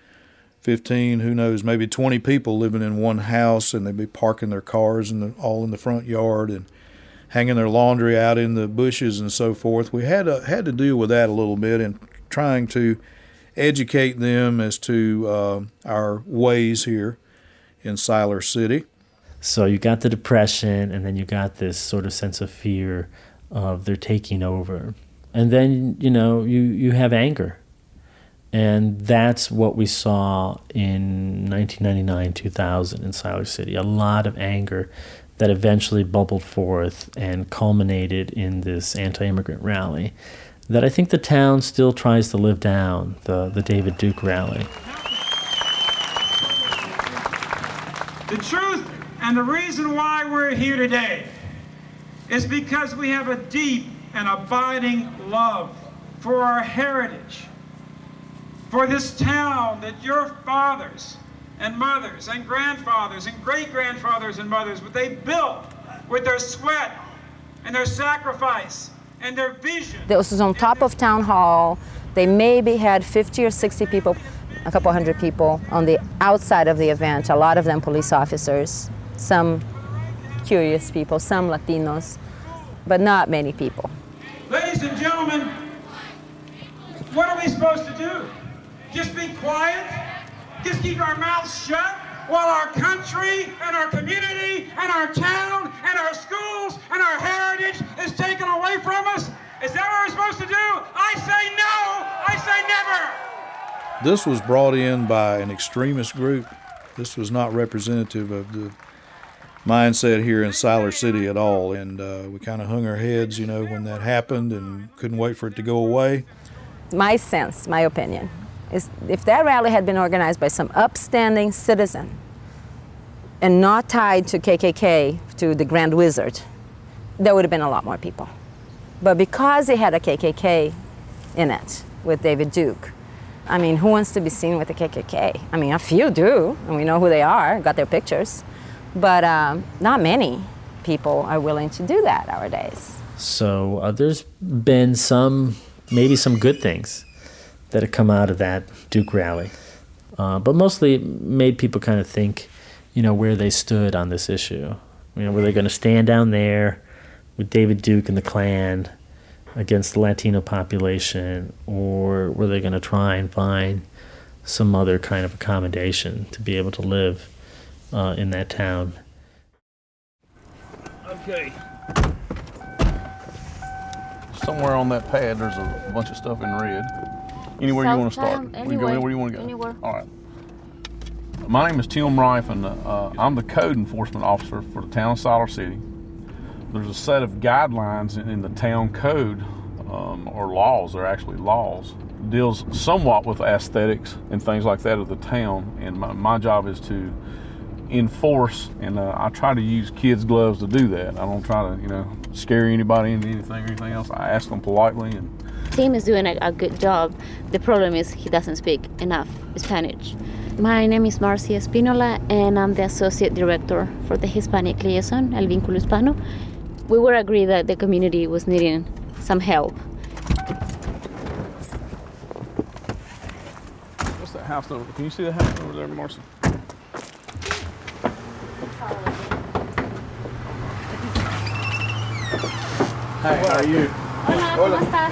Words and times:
15 0.61 1.21
who 1.21 1.35
knows 1.35 1.63
maybe 1.63 1.87
20 1.87 2.19
people 2.19 2.59
living 2.59 2.83
in 2.83 2.99
one 2.99 3.19
house 3.19 3.73
and 3.73 3.87
they'd 3.87 3.97
be 3.97 4.07
parking 4.07 4.51
their 4.51 4.61
cars 4.61 5.11
in 5.11 5.21
the, 5.21 5.33
all 5.41 5.65
in 5.65 5.71
the 5.71 5.79
front 5.79 6.05
yard 6.05 6.51
and 6.51 6.67
hanging 7.29 7.57
their 7.57 7.69
laundry 7.69 8.19
out 8.19 8.39
in 8.39 8.55
the 8.55 8.67
bushes 8.67 9.21
and 9.21 9.33
so 9.33 9.55
forth. 9.55 9.93
We 9.93 10.05
had 10.05 10.27
to, 10.27 10.43
had 10.43 10.65
to 10.65 10.73
deal 10.73 10.97
with 10.97 11.11
that 11.11 11.29
a 11.29 11.33
little 11.33 11.57
bit 11.57 11.81
and 11.81 11.99
trying 12.29 12.67
to 12.69 12.99
educate 13.57 14.19
them 14.19 14.61
as 14.61 14.79
to 14.79 15.27
uh, 15.29 15.61
our 15.85 16.23
ways 16.27 16.85
here 16.85 17.19
in 17.83 17.95
Siler 17.95 18.43
City. 18.43 18.85
So 19.41 19.67
you 19.67 19.79
got 19.79 20.01
the 20.01 20.09
depression, 20.09 20.91
and 20.91 21.05
then 21.05 21.17
you 21.17 21.25
got 21.25 21.57
this 21.57 21.79
sort 21.79 22.07
of 22.07 22.13
sense 22.13 22.41
of 22.41 22.51
fear 22.51 23.09
of 23.51 23.85
they're 23.85 23.97
taking 23.97 24.43
over, 24.43 24.95
and 25.35 25.51
then 25.51 25.97
you 26.01 26.11
know 26.11 26.43
you 26.43 26.61
you 26.61 26.93
have 26.93 27.13
anger, 27.13 27.59
and 28.53 29.01
that's 29.01 29.51
what 29.51 29.77
we 29.77 29.87
saw 29.87 30.59
in 30.75 31.47
1999, 31.51 32.33
2000 32.33 33.05
in 33.05 33.11
Siler 33.11 33.47
City. 33.47 33.75
A 33.75 33.83
lot 33.83 34.27
of 34.27 34.37
anger 34.39 34.91
that 35.39 35.51
eventually 35.51 36.05
bubbled 36.05 36.43
forth 36.43 37.11
and 37.17 37.49
culminated 37.51 38.31
in 38.31 38.63
this 38.63 38.97
anti 38.97 39.27
immigrant 39.27 39.63
rally 39.63 40.13
that 40.69 40.85
I 40.85 40.89
think 40.89 41.09
the 41.09 41.19
town 41.19 41.63
still 41.63 41.93
tries 41.93 42.29
to 42.31 42.37
live 42.37 42.61
down 42.61 43.17
the, 43.25 43.49
the 43.49 43.63
David 43.63 43.97
Duke 43.97 44.23
rally. 44.23 44.67
The 48.29 48.37
truth 48.37 48.87
and 49.23 49.37
the 49.37 49.43
reason 49.43 49.95
why 49.95 50.25
we're 50.31 50.55
here 50.55 50.77
today 50.77 51.25
is 52.29 52.47
because 52.47 52.95
we 52.95 53.09
have 53.09 53.29
a 53.29 53.37
deep 53.37 53.87
and 54.15 54.29
abiding 54.29 55.31
love 55.31 55.77
for 56.21 56.43
our 56.43 56.61
heritage, 56.61 57.45
for 58.71 58.87
this 58.87 59.17
town 59.17 59.81
that 59.81 60.03
your 60.03 60.29
fathers 60.45 61.17
and 61.61 61.77
mothers 61.77 62.29
and 62.29 62.47
grandfathers 62.47 63.27
and 63.27 63.43
great 63.45 63.73
grandfathers 63.73 64.39
and 64.39 64.49
mothers, 64.49 64.83
what 64.83 64.93
they 64.93 65.15
built 65.15 65.65
with 66.09 66.25
their 66.25 66.39
sweat 66.39 66.93
and 67.65 67.75
their 67.75 67.87
sacrifice 67.87 68.91
and 69.21 69.37
their 69.37 69.53
vision. 69.55 70.01
This 70.07 70.31
was 70.31 70.41
on 70.41 70.55
top 70.55 70.83
of 70.83 70.97
town 70.97 71.23
hall. 71.23 71.79
They 72.15 72.27
maybe 72.27 72.77
had 72.77 73.05
50 73.05 73.45
or 73.45 73.51
60 73.51 73.87
people, 73.87 74.17
a 74.65 74.71
couple 74.71 74.93
hundred 74.93 75.19
people 75.19 75.61
on 75.71 75.85
the 75.85 75.99
outside 76.21 76.69
of 76.69 76.79
the 76.79 76.89
event, 76.89 77.29
a 77.29 77.37
lot 77.37 77.59
of 77.59 77.65
them 77.65 77.81
police 77.81 78.13
officers, 78.13 78.91
some 79.17 79.61
curious 80.47 80.91
people, 80.91 81.19
some 81.19 81.49
Latinos, 81.49 82.19
but 82.89 83.01
not 83.01 83.29
many 83.29 83.53
people. 83.53 83.91
Ladies 84.51 84.83
and 84.83 84.97
gentlemen, 84.99 85.49
what 87.13 87.29
are 87.29 87.37
we 87.37 87.49
supposed 87.49 87.87
to 87.87 87.95
do? 87.99 88.25
Just 88.93 89.15
be 89.15 89.29
quiet? 89.35 89.85
Just 90.65 90.83
keep 90.83 91.01
our 91.01 91.17
mouths 91.19 91.67
shut? 91.67 91.97
while 92.29 92.47
our 92.47 92.67
country 92.73 93.45
and 93.63 93.75
our 93.75 93.89
community 93.89 94.71
and 94.77 94.93
our 94.93 95.13
town 95.13 95.73
and 95.83 95.99
our 95.99 96.13
schools 96.13 96.79
and 96.91 97.01
our 97.03 97.19
heritage 97.19 97.81
is 98.05 98.13
taken 98.13 98.47
away 98.47 98.77
from 98.83 99.07
us? 99.09 99.31
Is 99.65 99.73
that 99.73 99.89
what 99.89 100.05
we're 100.05 100.11
supposed 100.11 100.39
to 100.39 100.47
do? 100.47 100.55
I 100.95 101.15
say 101.25 101.57
no. 101.57 101.75
I 102.29 102.37
say 102.45 102.59
never. 102.69 104.09
This 104.11 104.27
was 104.27 104.41
brought 104.43 104.75
in 104.75 105.07
by 105.07 105.39
an 105.39 105.51
extremist 105.51 106.15
group. 106.15 106.47
This 106.97 107.17
was 107.17 107.31
not 107.31 107.53
representative 107.53 108.31
of 108.31 108.53
the 108.53 108.73
mindset 109.69 110.25
here 110.25 110.43
in 110.43 110.51
Siler 110.51 110.93
City 110.93 111.27
at 111.27 111.37
all. 111.37 111.75
And 111.75 112.01
uh, 112.01 112.23
we 112.31 112.39
kind 112.39 112.63
of 112.63 112.69
hung 112.69 112.87
our 112.87 112.97
heads, 112.97 113.39
you 113.39 113.47
know, 113.47 113.65
when 113.65 113.85
that 113.85 114.01
happened 114.01 114.53
and 114.53 114.95
couldn't 114.97 115.19
wait 115.19 115.37
for 115.37 115.49
it 115.49 115.57
to 115.57 115.63
go 115.63 115.77
away. 115.77 116.25
My 116.93 117.17
sense, 117.17 117.69
my 117.69 117.81
opinion, 117.81 118.31
is 118.73 118.89
if 119.09 119.25
that 119.27 119.45
rally 119.45 119.71
had 119.71 119.85
been 119.85 119.99
organized 119.99 120.41
by 120.41 120.49
some 120.49 120.71
upstanding 120.75 121.53
citizen 121.53 122.17
and 123.43 123.61
not 123.61 123.89
tied 123.89 124.27
to 124.29 124.39
KKK, 124.39 125.21
to 125.37 125.55
the 125.55 125.65
Grand 125.65 125.95
Wizard, 125.95 126.41
there 127.19 127.35
would 127.35 127.45
have 127.45 127.51
been 127.51 127.61
a 127.61 127.71
lot 127.71 127.85
more 127.85 127.99
people. 127.99 128.29
But 129.03 129.19
because 129.19 129.69
it 129.69 129.79
had 129.79 129.95
a 129.95 130.01
KKK 130.01 130.73
in 131.37 131.51
it 131.51 131.85
with 132.03 132.23
David 132.23 132.51
Duke, 132.51 132.91
I 133.47 133.59
mean, 133.59 133.77
who 133.77 133.89
wants 133.89 134.13
to 134.13 134.21
be 134.21 134.31
seen 134.31 134.59
with 134.59 134.69
the 134.69 134.75
KKK? 134.75 135.41
I 135.53 135.57
mean, 135.57 135.73
a 135.73 135.79
few 135.79 136.11
do, 136.11 136.57
and 136.67 136.77
we 136.77 136.85
know 136.85 136.99
who 137.01 137.09
they 137.09 137.23
are, 137.23 137.61
got 137.61 137.77
their 137.77 137.87
pictures. 137.87 138.45
But 138.95 139.25
um, 139.25 139.65
not 139.81 140.01
many 140.01 140.41
people 140.85 141.23
are 141.23 141.41
willing 141.41 141.71
to 141.71 141.87
do 141.87 142.03
that 142.03 142.27
nowadays. 142.27 142.97
So 143.17 143.79
uh, 143.79 143.93
there's 143.93 144.23
been 144.23 144.95
some, 144.95 145.57
maybe 145.91 146.17
some 146.17 146.39
good 146.39 146.61
things 146.61 147.05
that 147.71 147.83
have 147.83 147.93
come 147.93 148.11
out 148.11 148.31
of 148.31 148.39
that 148.39 148.65
Duke 148.91 149.13
rally. 149.13 149.51
Uh, 150.17 150.39
but 150.39 150.55
mostly 150.55 150.95
it 150.95 151.05
made 151.05 151.59
people 151.59 151.81
kind 151.81 152.01
of 152.01 152.07
think, 152.07 152.49
you 152.95 153.03
know, 153.03 153.15
where 153.15 153.37
they 153.37 153.51
stood 153.51 153.95
on 153.95 154.09
this 154.09 154.29
issue. 154.29 154.75
You 155.15 155.25
know, 155.25 155.33
were 155.33 155.43
they 155.43 155.53
going 155.53 155.65
to 155.65 155.71
stand 155.71 156.07
down 156.07 156.31
there 156.31 156.83
with 157.37 157.51
David 157.51 157.83
Duke 157.83 158.09
and 158.09 158.17
the 158.17 158.23
Klan 158.23 158.89
against 159.55 159.95
the 159.95 160.01
Latino 160.01 160.41
population, 160.41 161.53
or 161.67 162.31
were 162.31 162.47
they 162.47 162.61
going 162.61 162.73
to 162.73 162.81
try 162.81 163.17
and 163.17 163.31
find 163.31 163.83
some 164.45 164.75
other 164.75 164.99
kind 164.99 165.25
of 165.25 165.35
accommodation 165.35 166.25
to 166.27 166.41
be 166.41 166.57
able 166.57 166.71
to 166.71 166.83
live 166.83 167.29
uh, 167.93 168.15
in 168.19 168.31
that 168.31 168.51
town? 168.51 168.93
Okay. 171.07 171.53
Somewhere 174.45 174.75
on 174.75 174.89
that 174.91 175.11
pad, 175.11 175.39
there's 175.39 175.57
a 175.57 175.91
bunch 175.95 176.11
of 176.11 176.17
stuff 176.17 176.43
in 176.43 176.55
red. 176.59 176.85
Anywhere 177.61 177.85
you 177.87 177.99
want 177.99 178.13
to 178.13 178.21
start. 178.21 178.43
Southtown, 178.53 178.67
We 178.67 178.77
go 178.77 178.87
anywhere, 178.87 178.91
anywhere 178.91 179.11
you 179.11 179.19
want 179.19 179.33
to 179.33 179.39
go. 179.39 179.45
anywhere. 179.45 179.77
All 179.83 179.93
right. 179.93 180.07
My 181.49 181.69
name 181.71 181.81
is 181.81 181.87
Tim 181.87 182.19
Rife, 182.19 182.51
and 182.51 182.65
uh, 182.67 183.11
I'm 183.19 183.35
the 183.35 183.43
code 183.43 183.77
enforcement 183.77 184.25
officer 184.25 184.63
for 184.63 184.83
the 184.83 184.89
town 184.89 185.13
of 185.13 185.19
Siler 185.19 185.51
City. 185.51 185.79
There's 186.73 186.89
a 186.89 186.95
set 186.95 187.23
of 187.23 187.41
guidelines 187.41 188.19
in, 188.21 188.29
in 188.29 188.43
the 188.43 188.51
town 188.51 188.93
code, 188.93 189.43
um, 189.91 190.29
or 190.29 190.49
laws, 190.53 190.93
they're 190.93 191.07
actually 191.07 191.39
laws, 191.39 191.95
deals 192.29 192.65
somewhat 192.73 193.25
with 193.25 193.41
aesthetics 193.41 194.17
and 194.31 194.43
things 194.43 194.67
like 194.67 194.81
that 194.81 194.99
of 194.99 195.09
the 195.09 195.17
town. 195.17 195.79
And 195.81 195.97
my, 195.97 196.13
my 196.13 196.37
job 196.39 196.67
is 196.67 196.79
to 196.81 197.13
enforce, 197.91 198.71
and 198.81 198.99
uh, 198.99 199.15
I 199.17 199.31
try 199.31 199.55
to 199.55 199.61
use 199.61 199.91
kids' 199.91 200.25
gloves 200.25 200.61
to 200.61 200.67
do 200.67 200.89
that. 200.89 201.19
I 201.19 201.25
don't 201.25 201.43
try 201.43 201.75
to, 201.75 201.81
you 201.81 201.89
know, 201.89 202.11
scare 202.33 202.67
anybody 202.67 203.13
into 203.13 203.29
anything 203.29 203.63
or 203.63 203.67
anything 203.67 203.93
else. 203.93 204.11
I 204.11 204.29
ask 204.29 204.49
them 204.49 204.61
politely 204.61 205.11
and 205.11 205.29
Tim 205.73 205.95
is 205.95 206.05
doing 206.05 206.27
a, 206.27 206.37
a 206.43 206.51
good 206.51 206.81
job. 206.81 207.15
The 207.53 207.61
problem 207.61 207.95
is 207.95 208.11
he 208.11 208.29
doesn't 208.29 208.57
speak 208.57 208.81
enough 209.01 209.29
Spanish. 209.57 210.15
My 210.59 210.87
name 210.87 211.07
is 211.07 211.21
Marcia 211.21 211.53
Espinola, 211.53 212.21
and 212.31 212.59
I'm 212.59 212.75
the 212.75 212.83
Associate 212.83 213.33
Director 213.33 213.89
for 214.09 214.17
the 214.17 214.27
Hispanic 214.27 214.83
Liaison, 214.83 215.33
El 215.35 215.45
Vínculo 215.47 215.75
Hispano. 215.75 216.17
We 216.89 216.99
were 216.99 217.15
agreed 217.15 217.47
that 217.47 217.69
the 217.69 217.77
community 217.77 218.27
was 218.27 218.49
needing 218.49 218.87
some 219.21 219.39
help. 219.39 219.73
What's 224.19 224.33
that 224.33 224.47
house 224.47 224.71
over? 224.73 224.91
Can 224.95 225.05
you 225.05 225.11
see 225.11 225.25
the 225.25 225.33
house 225.33 225.61
over 225.61 225.75
there, 225.75 225.87
Marcy? 225.87 226.21
Hi, 233.21 233.35
how 233.35 233.57
are 233.57 233.67
you? 233.67 233.89
Hola, 234.27 234.57
¿cómo 234.57 234.77
estás? 234.79 235.11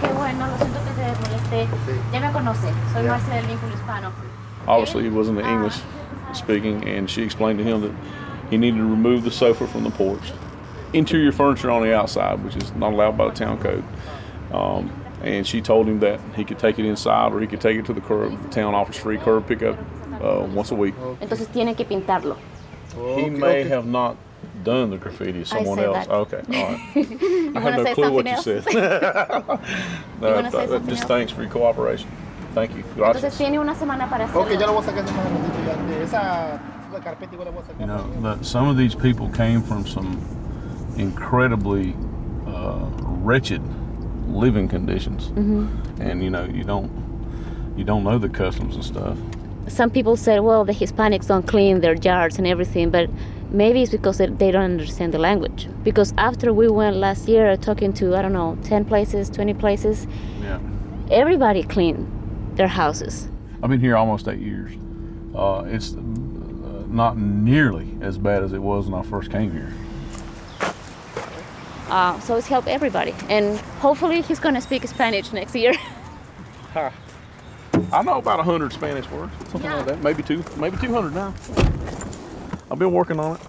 Qué 0.00 0.06
bueno, 0.08 0.46
lo 0.46 0.56
siento 0.56 0.78
que 0.84 0.90
te 0.92 1.28
molesté. 1.28 1.68
Ya 2.12 2.20
me 2.20 2.32
conoce, 2.32 2.68
soy 2.92 3.02
Yeah. 3.02 3.10
Marcia 3.10 3.34
del 3.34 3.44
Vínculo 3.46 3.74
Hispano. 3.74 4.12
Obviously, 4.66 5.02
he 5.04 5.10
wasn't 5.10 5.38
the 5.38 5.46
English 5.46 5.80
speaking, 6.32 6.82
and 6.88 7.10
she 7.10 7.22
explained 7.22 7.58
to 7.58 7.64
him 7.64 7.82
that 7.82 7.92
he 8.50 8.56
needed 8.56 8.78
to 8.78 8.84
remove 8.84 9.22
the 9.22 9.30
sofa 9.30 9.66
from 9.66 9.84
the 9.84 9.90
porch. 9.90 10.32
Interior 10.92 11.30
furniture 11.30 11.70
on 11.70 11.82
the 11.82 11.94
outside, 11.94 12.42
which 12.42 12.56
is 12.56 12.72
not 12.74 12.92
allowed 12.92 13.18
by 13.18 13.26
the 13.28 13.34
town 13.34 13.58
code. 13.58 13.84
Um, 14.52 14.90
and 15.22 15.46
she 15.46 15.60
told 15.60 15.86
him 15.86 16.00
that 16.00 16.20
he 16.36 16.44
could 16.44 16.58
take 16.58 16.78
it 16.78 16.86
inside 16.86 17.32
or 17.32 17.40
he 17.40 17.46
could 17.46 17.60
take 17.60 17.76
it 17.78 17.84
to 17.86 17.92
the 17.92 18.00
curb. 18.00 18.32
The 18.44 18.48
town 18.48 18.74
offers 18.74 18.96
free 18.96 19.18
curb 19.18 19.46
pickup 19.46 19.78
uh, 20.22 20.46
once 20.54 20.70
a 20.70 20.74
week. 20.74 20.94
Entonces 21.20 21.48
tiene 21.52 21.74
que 21.74 21.84
pintarlo. 21.84 22.36
He 23.16 23.28
may 23.28 23.64
have 23.64 23.86
not 23.86 24.16
done 24.64 24.90
the 24.90 24.96
graffiti, 24.98 25.44
someone 25.44 25.78
said 25.78 25.86
else. 25.86 26.06
that. 26.06 26.10
Okay, 26.10 26.42
all 26.58 26.72
right. 26.72 26.96
you 27.10 27.48
I 27.48 27.52
wanna 27.52 27.60
had 27.60 27.76
no 27.76 27.84
say 27.84 27.94
clue 27.94 28.12
what 28.12 28.26
something 28.26 28.54
you 28.56 28.62
said. 28.62 29.60
No, 30.20 30.34
wanna 30.34 30.50
say 30.50 30.66
th- 30.66 30.82
just 30.86 31.02
else? 31.02 31.04
thanks 31.04 31.32
for 31.32 31.42
your 31.42 31.50
cooperation. 31.50 32.08
Thank 32.54 32.74
you. 32.74 32.82
Entonces 32.96 33.36
tiene 33.36 33.58
una 33.60 33.74
semana 33.74 34.08
para 34.08 34.24
hacerlo. 34.24 34.42
Ok, 34.42 34.58
ya 34.58 34.66
lo 34.66 34.72
voy 34.72 34.82
a 34.82 34.86
sacar 34.86 35.04
de 35.04 35.12
más 35.12 35.24
ratito 35.24 35.58
ya. 35.66 35.76
De 35.96 36.02
esa 36.02 36.60
carpeta 37.04 37.34
igual 37.34 37.44
la 37.46 37.50
voy 37.52 37.62
a 37.62 37.66
sacar. 37.66 37.80
You 37.80 37.86
know, 37.86 38.22
that 38.22 38.44
some 38.44 38.68
of 38.68 38.76
these 38.76 38.94
people 38.94 39.28
came 39.28 39.60
from 39.62 39.86
some 39.86 40.18
incredibly 40.96 41.94
uh, 42.46 42.86
wretched 43.22 43.60
living 44.28 44.68
conditions, 44.68 45.28
Mhm. 45.34 45.68
and 46.00 46.22
you 46.22 46.30
know, 46.30 46.44
you 46.44 46.64
don't 46.64 46.90
you 47.76 47.84
don't 47.84 48.02
know 48.04 48.18
the 48.18 48.28
customs 48.28 48.74
and 48.74 48.84
stuff. 48.84 49.16
Some 49.68 49.90
people 49.90 50.16
said, 50.16 50.40
well, 50.40 50.64
the 50.64 50.72
Hispanics 50.72 51.26
don't 51.26 51.46
clean 51.46 51.80
their 51.80 51.94
yards 51.94 52.38
and 52.38 52.46
everything, 52.46 52.88
but 52.90 53.10
maybe 53.50 53.82
it's 53.82 53.90
because 53.92 54.18
they 54.18 54.26
they 54.26 54.50
don't 54.50 54.64
understand 54.64 55.12
the 55.12 55.18
language. 55.18 55.68
Because 55.82 56.12
after 56.18 56.52
we 56.52 56.68
went 56.68 56.96
last 56.96 57.28
year 57.28 57.56
talking 57.56 57.92
to, 57.94 58.14
I 58.16 58.22
don't 58.22 58.32
know, 58.32 58.56
10 58.64 58.84
places, 58.84 59.30
20 59.30 59.54
places, 59.54 60.06
Yeah, 60.42 60.58
everybody 61.10 61.62
cleaned 61.62 62.06
their 62.56 62.68
houses. 62.68 63.28
I've 63.62 63.70
been 63.70 63.80
here 63.80 63.96
almost 63.96 64.28
eight 64.28 64.40
years. 64.40 64.72
Uh, 65.34 65.64
it's 65.66 65.94
uh, 65.94 65.98
not 66.88 67.16
nearly 67.18 67.88
as 68.00 68.18
bad 68.18 68.42
as 68.42 68.52
it 68.52 68.60
was 68.62 68.86
when 68.88 69.00
I 69.00 69.02
first 69.04 69.30
came 69.30 69.50
here. 69.52 69.72
Uh, 71.88 72.18
so 72.20 72.36
it's 72.36 72.48
helped 72.48 72.68
everybody. 72.68 73.14
And 73.28 73.58
hopefully 73.80 74.20
he's 74.22 74.40
going 74.40 74.54
to 74.56 74.60
speak 74.60 74.86
Spanish 74.88 75.32
next 75.32 75.54
year. 75.54 75.74
I 77.92 78.02
know 78.02 78.18
about 78.18 78.40
a 78.40 78.42
hundred 78.42 78.72
Spanish 78.72 79.08
words, 79.10 79.32
something 79.50 79.70
like 79.70 79.86
that. 79.86 80.02
Maybe 80.02 80.22
two, 80.22 80.42
maybe 80.56 80.76
two 80.78 80.92
hundred 80.92 81.14
now. 81.14 81.32
I've 82.70 82.78
been 82.78 82.92
working 82.92 83.20
on 83.20 83.36
it. 83.36 83.40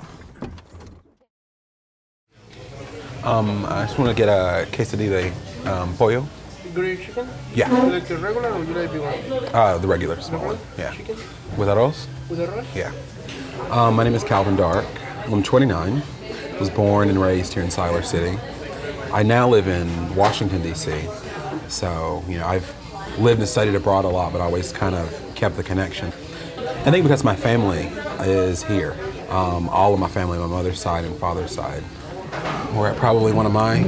Um, 3.26 3.66
I 3.66 3.86
just 3.86 3.98
want 3.98 4.10
to 4.10 4.16
get 4.16 4.30
a 4.30 4.68
quesadilla 4.72 5.34
de 5.64 5.72
um, 5.72 5.96
pollo. 5.98 6.26
Grilled 6.74 7.00
chicken? 7.00 7.28
Yeah. 7.54 7.86
You 7.86 7.92
like 7.92 8.06
the 8.06 8.18
regular 8.18 8.52
or 8.52 8.64
you 8.64 8.74
like 8.74 8.92
the 8.92 9.02
one? 9.02 9.46
Uh, 9.54 9.78
the 9.80 9.88
regular 9.88 10.22
small 10.22 10.46
one. 10.46 10.58
Yeah. 10.78 10.94
Chicken? 10.94 11.16
With 11.58 11.68
arroz? 11.68 12.08
With 12.30 12.40
the 12.40 12.48
rice? 12.48 12.68
Yeah. 12.76 12.92
Um, 13.72 13.96
my 13.96 14.04
name 14.04 14.14
is 14.14 14.24
Calvin 14.24 14.56
Dark. 14.56 14.86
I'm 15.26 15.42
29. 15.42 16.02
I 16.02 16.60
Was 16.60 16.70
born 16.70 17.10
and 17.10 17.20
raised 17.20 17.54
here 17.54 17.64
in 17.64 17.70
Siler 17.70 18.06
City. 18.06 18.40
I 19.12 19.24
now 19.24 19.50
live 19.50 19.68
in 19.68 20.16
Washington 20.16 20.62
D.C. 20.62 21.08
So 21.68 22.24
you 22.28 22.38
know 22.38 22.46
I've 22.46 22.72
lived 23.20 23.40
and 23.40 23.50
studied 23.50 23.76
abroad 23.76 24.06
a 24.06 24.10
lot, 24.10 24.32
but 24.32 24.42
always 24.42 24.72
kind 24.72 24.96
of 24.96 25.32
kept 25.36 25.58
the 25.58 25.64
connection. 25.64 26.12
I 26.88 26.90
think 26.90 27.04
because 27.04 27.26
my 27.26 27.36
family 27.36 27.92
is 28.22 28.64
here. 28.64 28.96
Um, 29.28 29.68
all 29.68 29.94
of 29.94 30.00
my 30.00 30.08
family, 30.08 30.38
my 30.38 30.48
mother's 30.48 30.80
side 30.80 31.04
and 31.04 31.14
father's 31.18 31.52
side. 31.52 31.84
We're 32.74 32.88
at 32.88 32.96
probably 32.96 33.34
one 33.34 33.46
of 33.46 33.52
my 33.52 33.84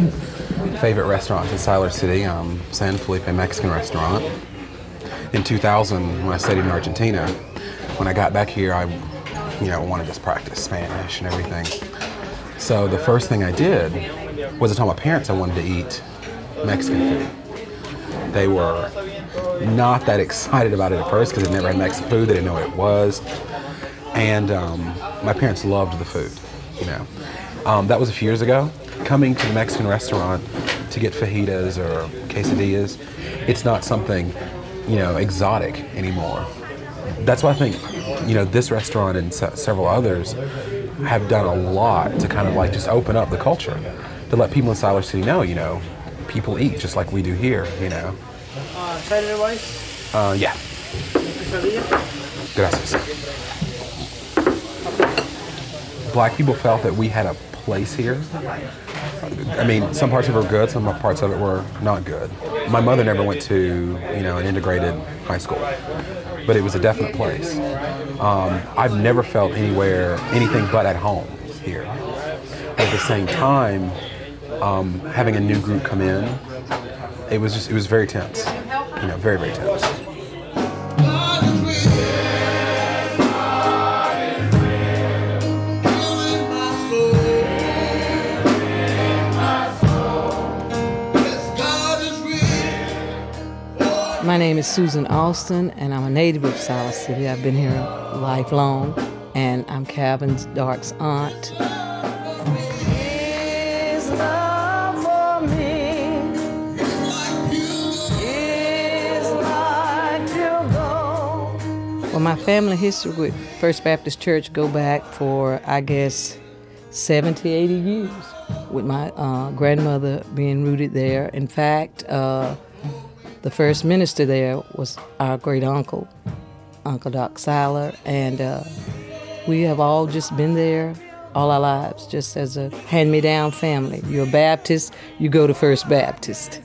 favorite 0.81 1.07
restaurants 1.07 1.49
in 1.49 1.57
Siler 1.57 1.93
City, 1.93 2.25
um, 2.25 2.59
San 2.73 2.97
Felipe 2.97 3.25
Mexican 3.27 3.69
restaurant. 3.69 4.29
In 5.31 5.45
2000, 5.45 6.25
when 6.25 6.33
I 6.33 6.35
studied 6.35 6.65
in 6.65 6.71
Argentina, 6.71 7.25
when 7.95 8.09
I 8.09 8.11
got 8.11 8.33
back 8.33 8.49
here, 8.49 8.73
I, 8.73 8.83
you 9.61 9.67
know, 9.67 9.81
wanted 9.81 10.03
to 10.03 10.09
just 10.09 10.21
practice 10.21 10.61
Spanish 10.61 11.21
and 11.21 11.27
everything. 11.27 11.67
So 12.57 12.89
the 12.89 12.99
first 12.99 13.29
thing 13.29 13.45
I 13.45 13.53
did 13.53 14.59
was 14.59 14.73
I 14.73 14.75
told 14.75 14.89
my 14.89 15.01
parents 15.01 15.29
I 15.29 15.33
wanted 15.37 15.55
to 15.55 15.63
eat 15.63 16.03
Mexican 16.65 17.29
food. 17.29 18.33
They 18.33 18.49
were 18.49 18.91
not 19.61 20.05
that 20.05 20.19
excited 20.19 20.73
about 20.73 20.91
it 20.91 20.99
at 20.99 21.09
first 21.09 21.31
because 21.31 21.47
they 21.47 21.53
never 21.53 21.67
had 21.67 21.77
Mexican 21.77 22.09
food. 22.09 22.29
They 22.29 22.35
didn't 22.35 22.45
know 22.45 22.53
what 22.53 22.63
it 22.63 22.75
was. 22.75 23.21
And 24.13 24.51
um, 24.51 24.85
my 25.23 25.33
parents 25.33 25.63
loved 25.63 25.99
the 25.99 26.05
food, 26.05 26.31
you 26.79 26.85
know. 26.85 27.05
Um, 27.65 27.87
that 27.87 27.99
was 27.99 28.09
a 28.09 28.13
few 28.13 28.27
years 28.27 28.41
ago. 28.41 28.71
Coming 29.05 29.35
to 29.35 29.47
the 29.47 29.53
Mexican 29.53 29.87
restaurant 29.87 30.43
to 30.91 30.99
get 30.99 31.13
fajitas 31.13 31.77
or 31.77 32.07
quesadillas, 32.27 32.97
it's 33.47 33.63
not 33.63 33.83
something, 33.83 34.33
you 34.87 34.95
know, 34.95 35.17
exotic 35.17 35.79
anymore. 35.95 36.45
That's 37.21 37.43
why 37.43 37.51
I 37.51 37.53
think 37.53 37.75
you 38.25 38.35
know, 38.35 38.45
this 38.45 38.71
restaurant 38.71 39.17
and 39.17 39.33
se- 39.33 39.55
several 39.55 39.87
others 39.87 40.33
have 41.03 41.27
done 41.29 41.45
a 41.45 41.71
lot 41.71 42.19
to 42.19 42.27
kind 42.27 42.47
of 42.47 42.55
like 42.55 42.71
just 42.73 42.87
open 42.87 43.15
up 43.15 43.29
the 43.29 43.37
culture, 43.37 43.79
to 44.29 44.35
let 44.35 44.51
people 44.51 44.69
in 44.71 44.77
Siler 44.77 45.03
City 45.03 45.23
know, 45.23 45.41
you 45.41 45.55
know, 45.55 45.81
people 46.27 46.59
eat 46.59 46.79
just 46.79 46.95
like 46.95 47.11
we 47.11 47.21
do 47.21 47.33
here, 47.33 47.67
you 47.81 47.89
know. 47.89 48.15
Uh, 48.75 48.97
Saturday 48.99 49.39
rice? 49.39 50.13
Uh, 50.13 50.35
yeah. 50.37 50.53
Gracias. 52.55 52.93
Black 56.13 56.35
people 56.35 56.53
felt 56.53 56.83
that 56.83 56.93
we 56.93 57.07
had 57.07 57.25
a 57.25 57.33
place 57.69 57.93
here. 57.93 58.19
I 59.51 59.65
mean, 59.65 59.93
some 59.93 60.09
parts 60.09 60.27
of 60.27 60.35
it 60.35 60.39
were 60.39 60.49
good, 60.49 60.69
some 60.71 60.85
parts 60.99 61.21
of 61.21 61.31
it 61.31 61.37
were 61.37 61.63
not 61.81 62.03
good. 62.05 62.31
My 62.69 62.81
mother 62.81 63.03
never 63.03 63.23
went 63.23 63.41
to, 63.43 63.99
you 64.15 64.23
know, 64.23 64.37
an 64.37 64.45
integrated 64.45 64.95
high 65.25 65.37
school, 65.37 65.59
but 66.47 66.55
it 66.55 66.63
was 66.63 66.75
a 66.75 66.79
definite 66.79 67.15
place. 67.15 67.57
Um, 68.19 68.61
I've 68.77 68.97
never 68.97 69.23
felt 69.23 69.53
anywhere 69.53 70.15
anything 70.31 70.67
but 70.71 70.85
at 70.85 70.95
home 70.95 71.27
here. 71.63 71.83
At 71.83 72.91
the 72.91 72.97
same 72.97 73.27
time, 73.27 73.91
um, 74.61 74.99
having 75.01 75.35
a 75.35 75.39
new 75.39 75.59
group 75.61 75.83
come 75.83 76.01
in, 76.01 76.23
it 77.31 77.39
was 77.39 77.53
just 77.53 77.69
it 77.69 77.73
was 77.73 77.87
very 77.87 78.07
tense. 78.07 78.45
You 79.01 79.07
know, 79.07 79.17
very 79.17 79.37
very 79.37 79.53
tense. 79.53 79.83
My 94.23 94.37
name 94.37 94.59
is 94.59 94.67
Susan 94.67 95.07
Austin, 95.07 95.71
and 95.71 95.91
I'm 95.91 96.03
a 96.03 96.09
native 96.09 96.43
of 96.43 96.53
Siler 96.53 96.93
City. 96.93 97.27
I've 97.27 97.41
been 97.41 97.55
here 97.55 97.71
lifelong, 98.13 98.93
and 99.33 99.65
I'm 99.67 99.87
Calvin 99.87 100.37
Dark's 100.53 100.91
aunt. 100.99 101.51
Well, 112.19 112.35
my 112.35 112.43
family 112.43 112.75
history 112.75 113.13
with 113.13 113.59
First 113.61 113.85
Baptist 113.85 114.19
Church 114.19 114.51
go 114.51 114.67
back 114.67 115.05
for, 115.05 115.61
I 115.65 115.79
guess, 115.79 116.37
70, 116.89 117.47
80 117.47 117.73
years, 117.73 118.11
with 118.69 118.83
my 118.83 119.09
uh, 119.11 119.51
grandmother 119.51 120.21
being 120.33 120.65
rooted 120.65 120.91
there. 120.91 121.27
In 121.29 121.47
fact, 121.47 122.03
uh, 122.09 122.57
the 123.41 123.49
first 123.49 123.85
minister 123.85 124.25
there 124.25 124.57
was 124.75 124.97
our 125.21 125.37
great 125.37 125.63
uncle, 125.63 126.09
Uncle 126.85 127.09
Doc 127.09 127.35
Siler, 127.35 127.95
and 128.03 128.41
uh, 128.41 128.65
we 129.47 129.61
have 129.61 129.79
all 129.79 130.05
just 130.05 130.35
been 130.35 130.55
there 130.55 130.93
all 131.35 131.51
our 131.51 131.61
lives, 131.61 132.05
just 132.05 132.35
as 132.35 132.57
a 132.57 132.69
hand 132.87 133.13
me 133.13 133.21
down 133.21 133.51
family. 133.51 134.03
You're 134.09 134.27
a 134.27 134.29
Baptist, 134.29 134.93
you 135.19 135.29
go 135.29 135.47
to 135.47 135.53
First 135.53 135.87
Baptist. 135.87 136.59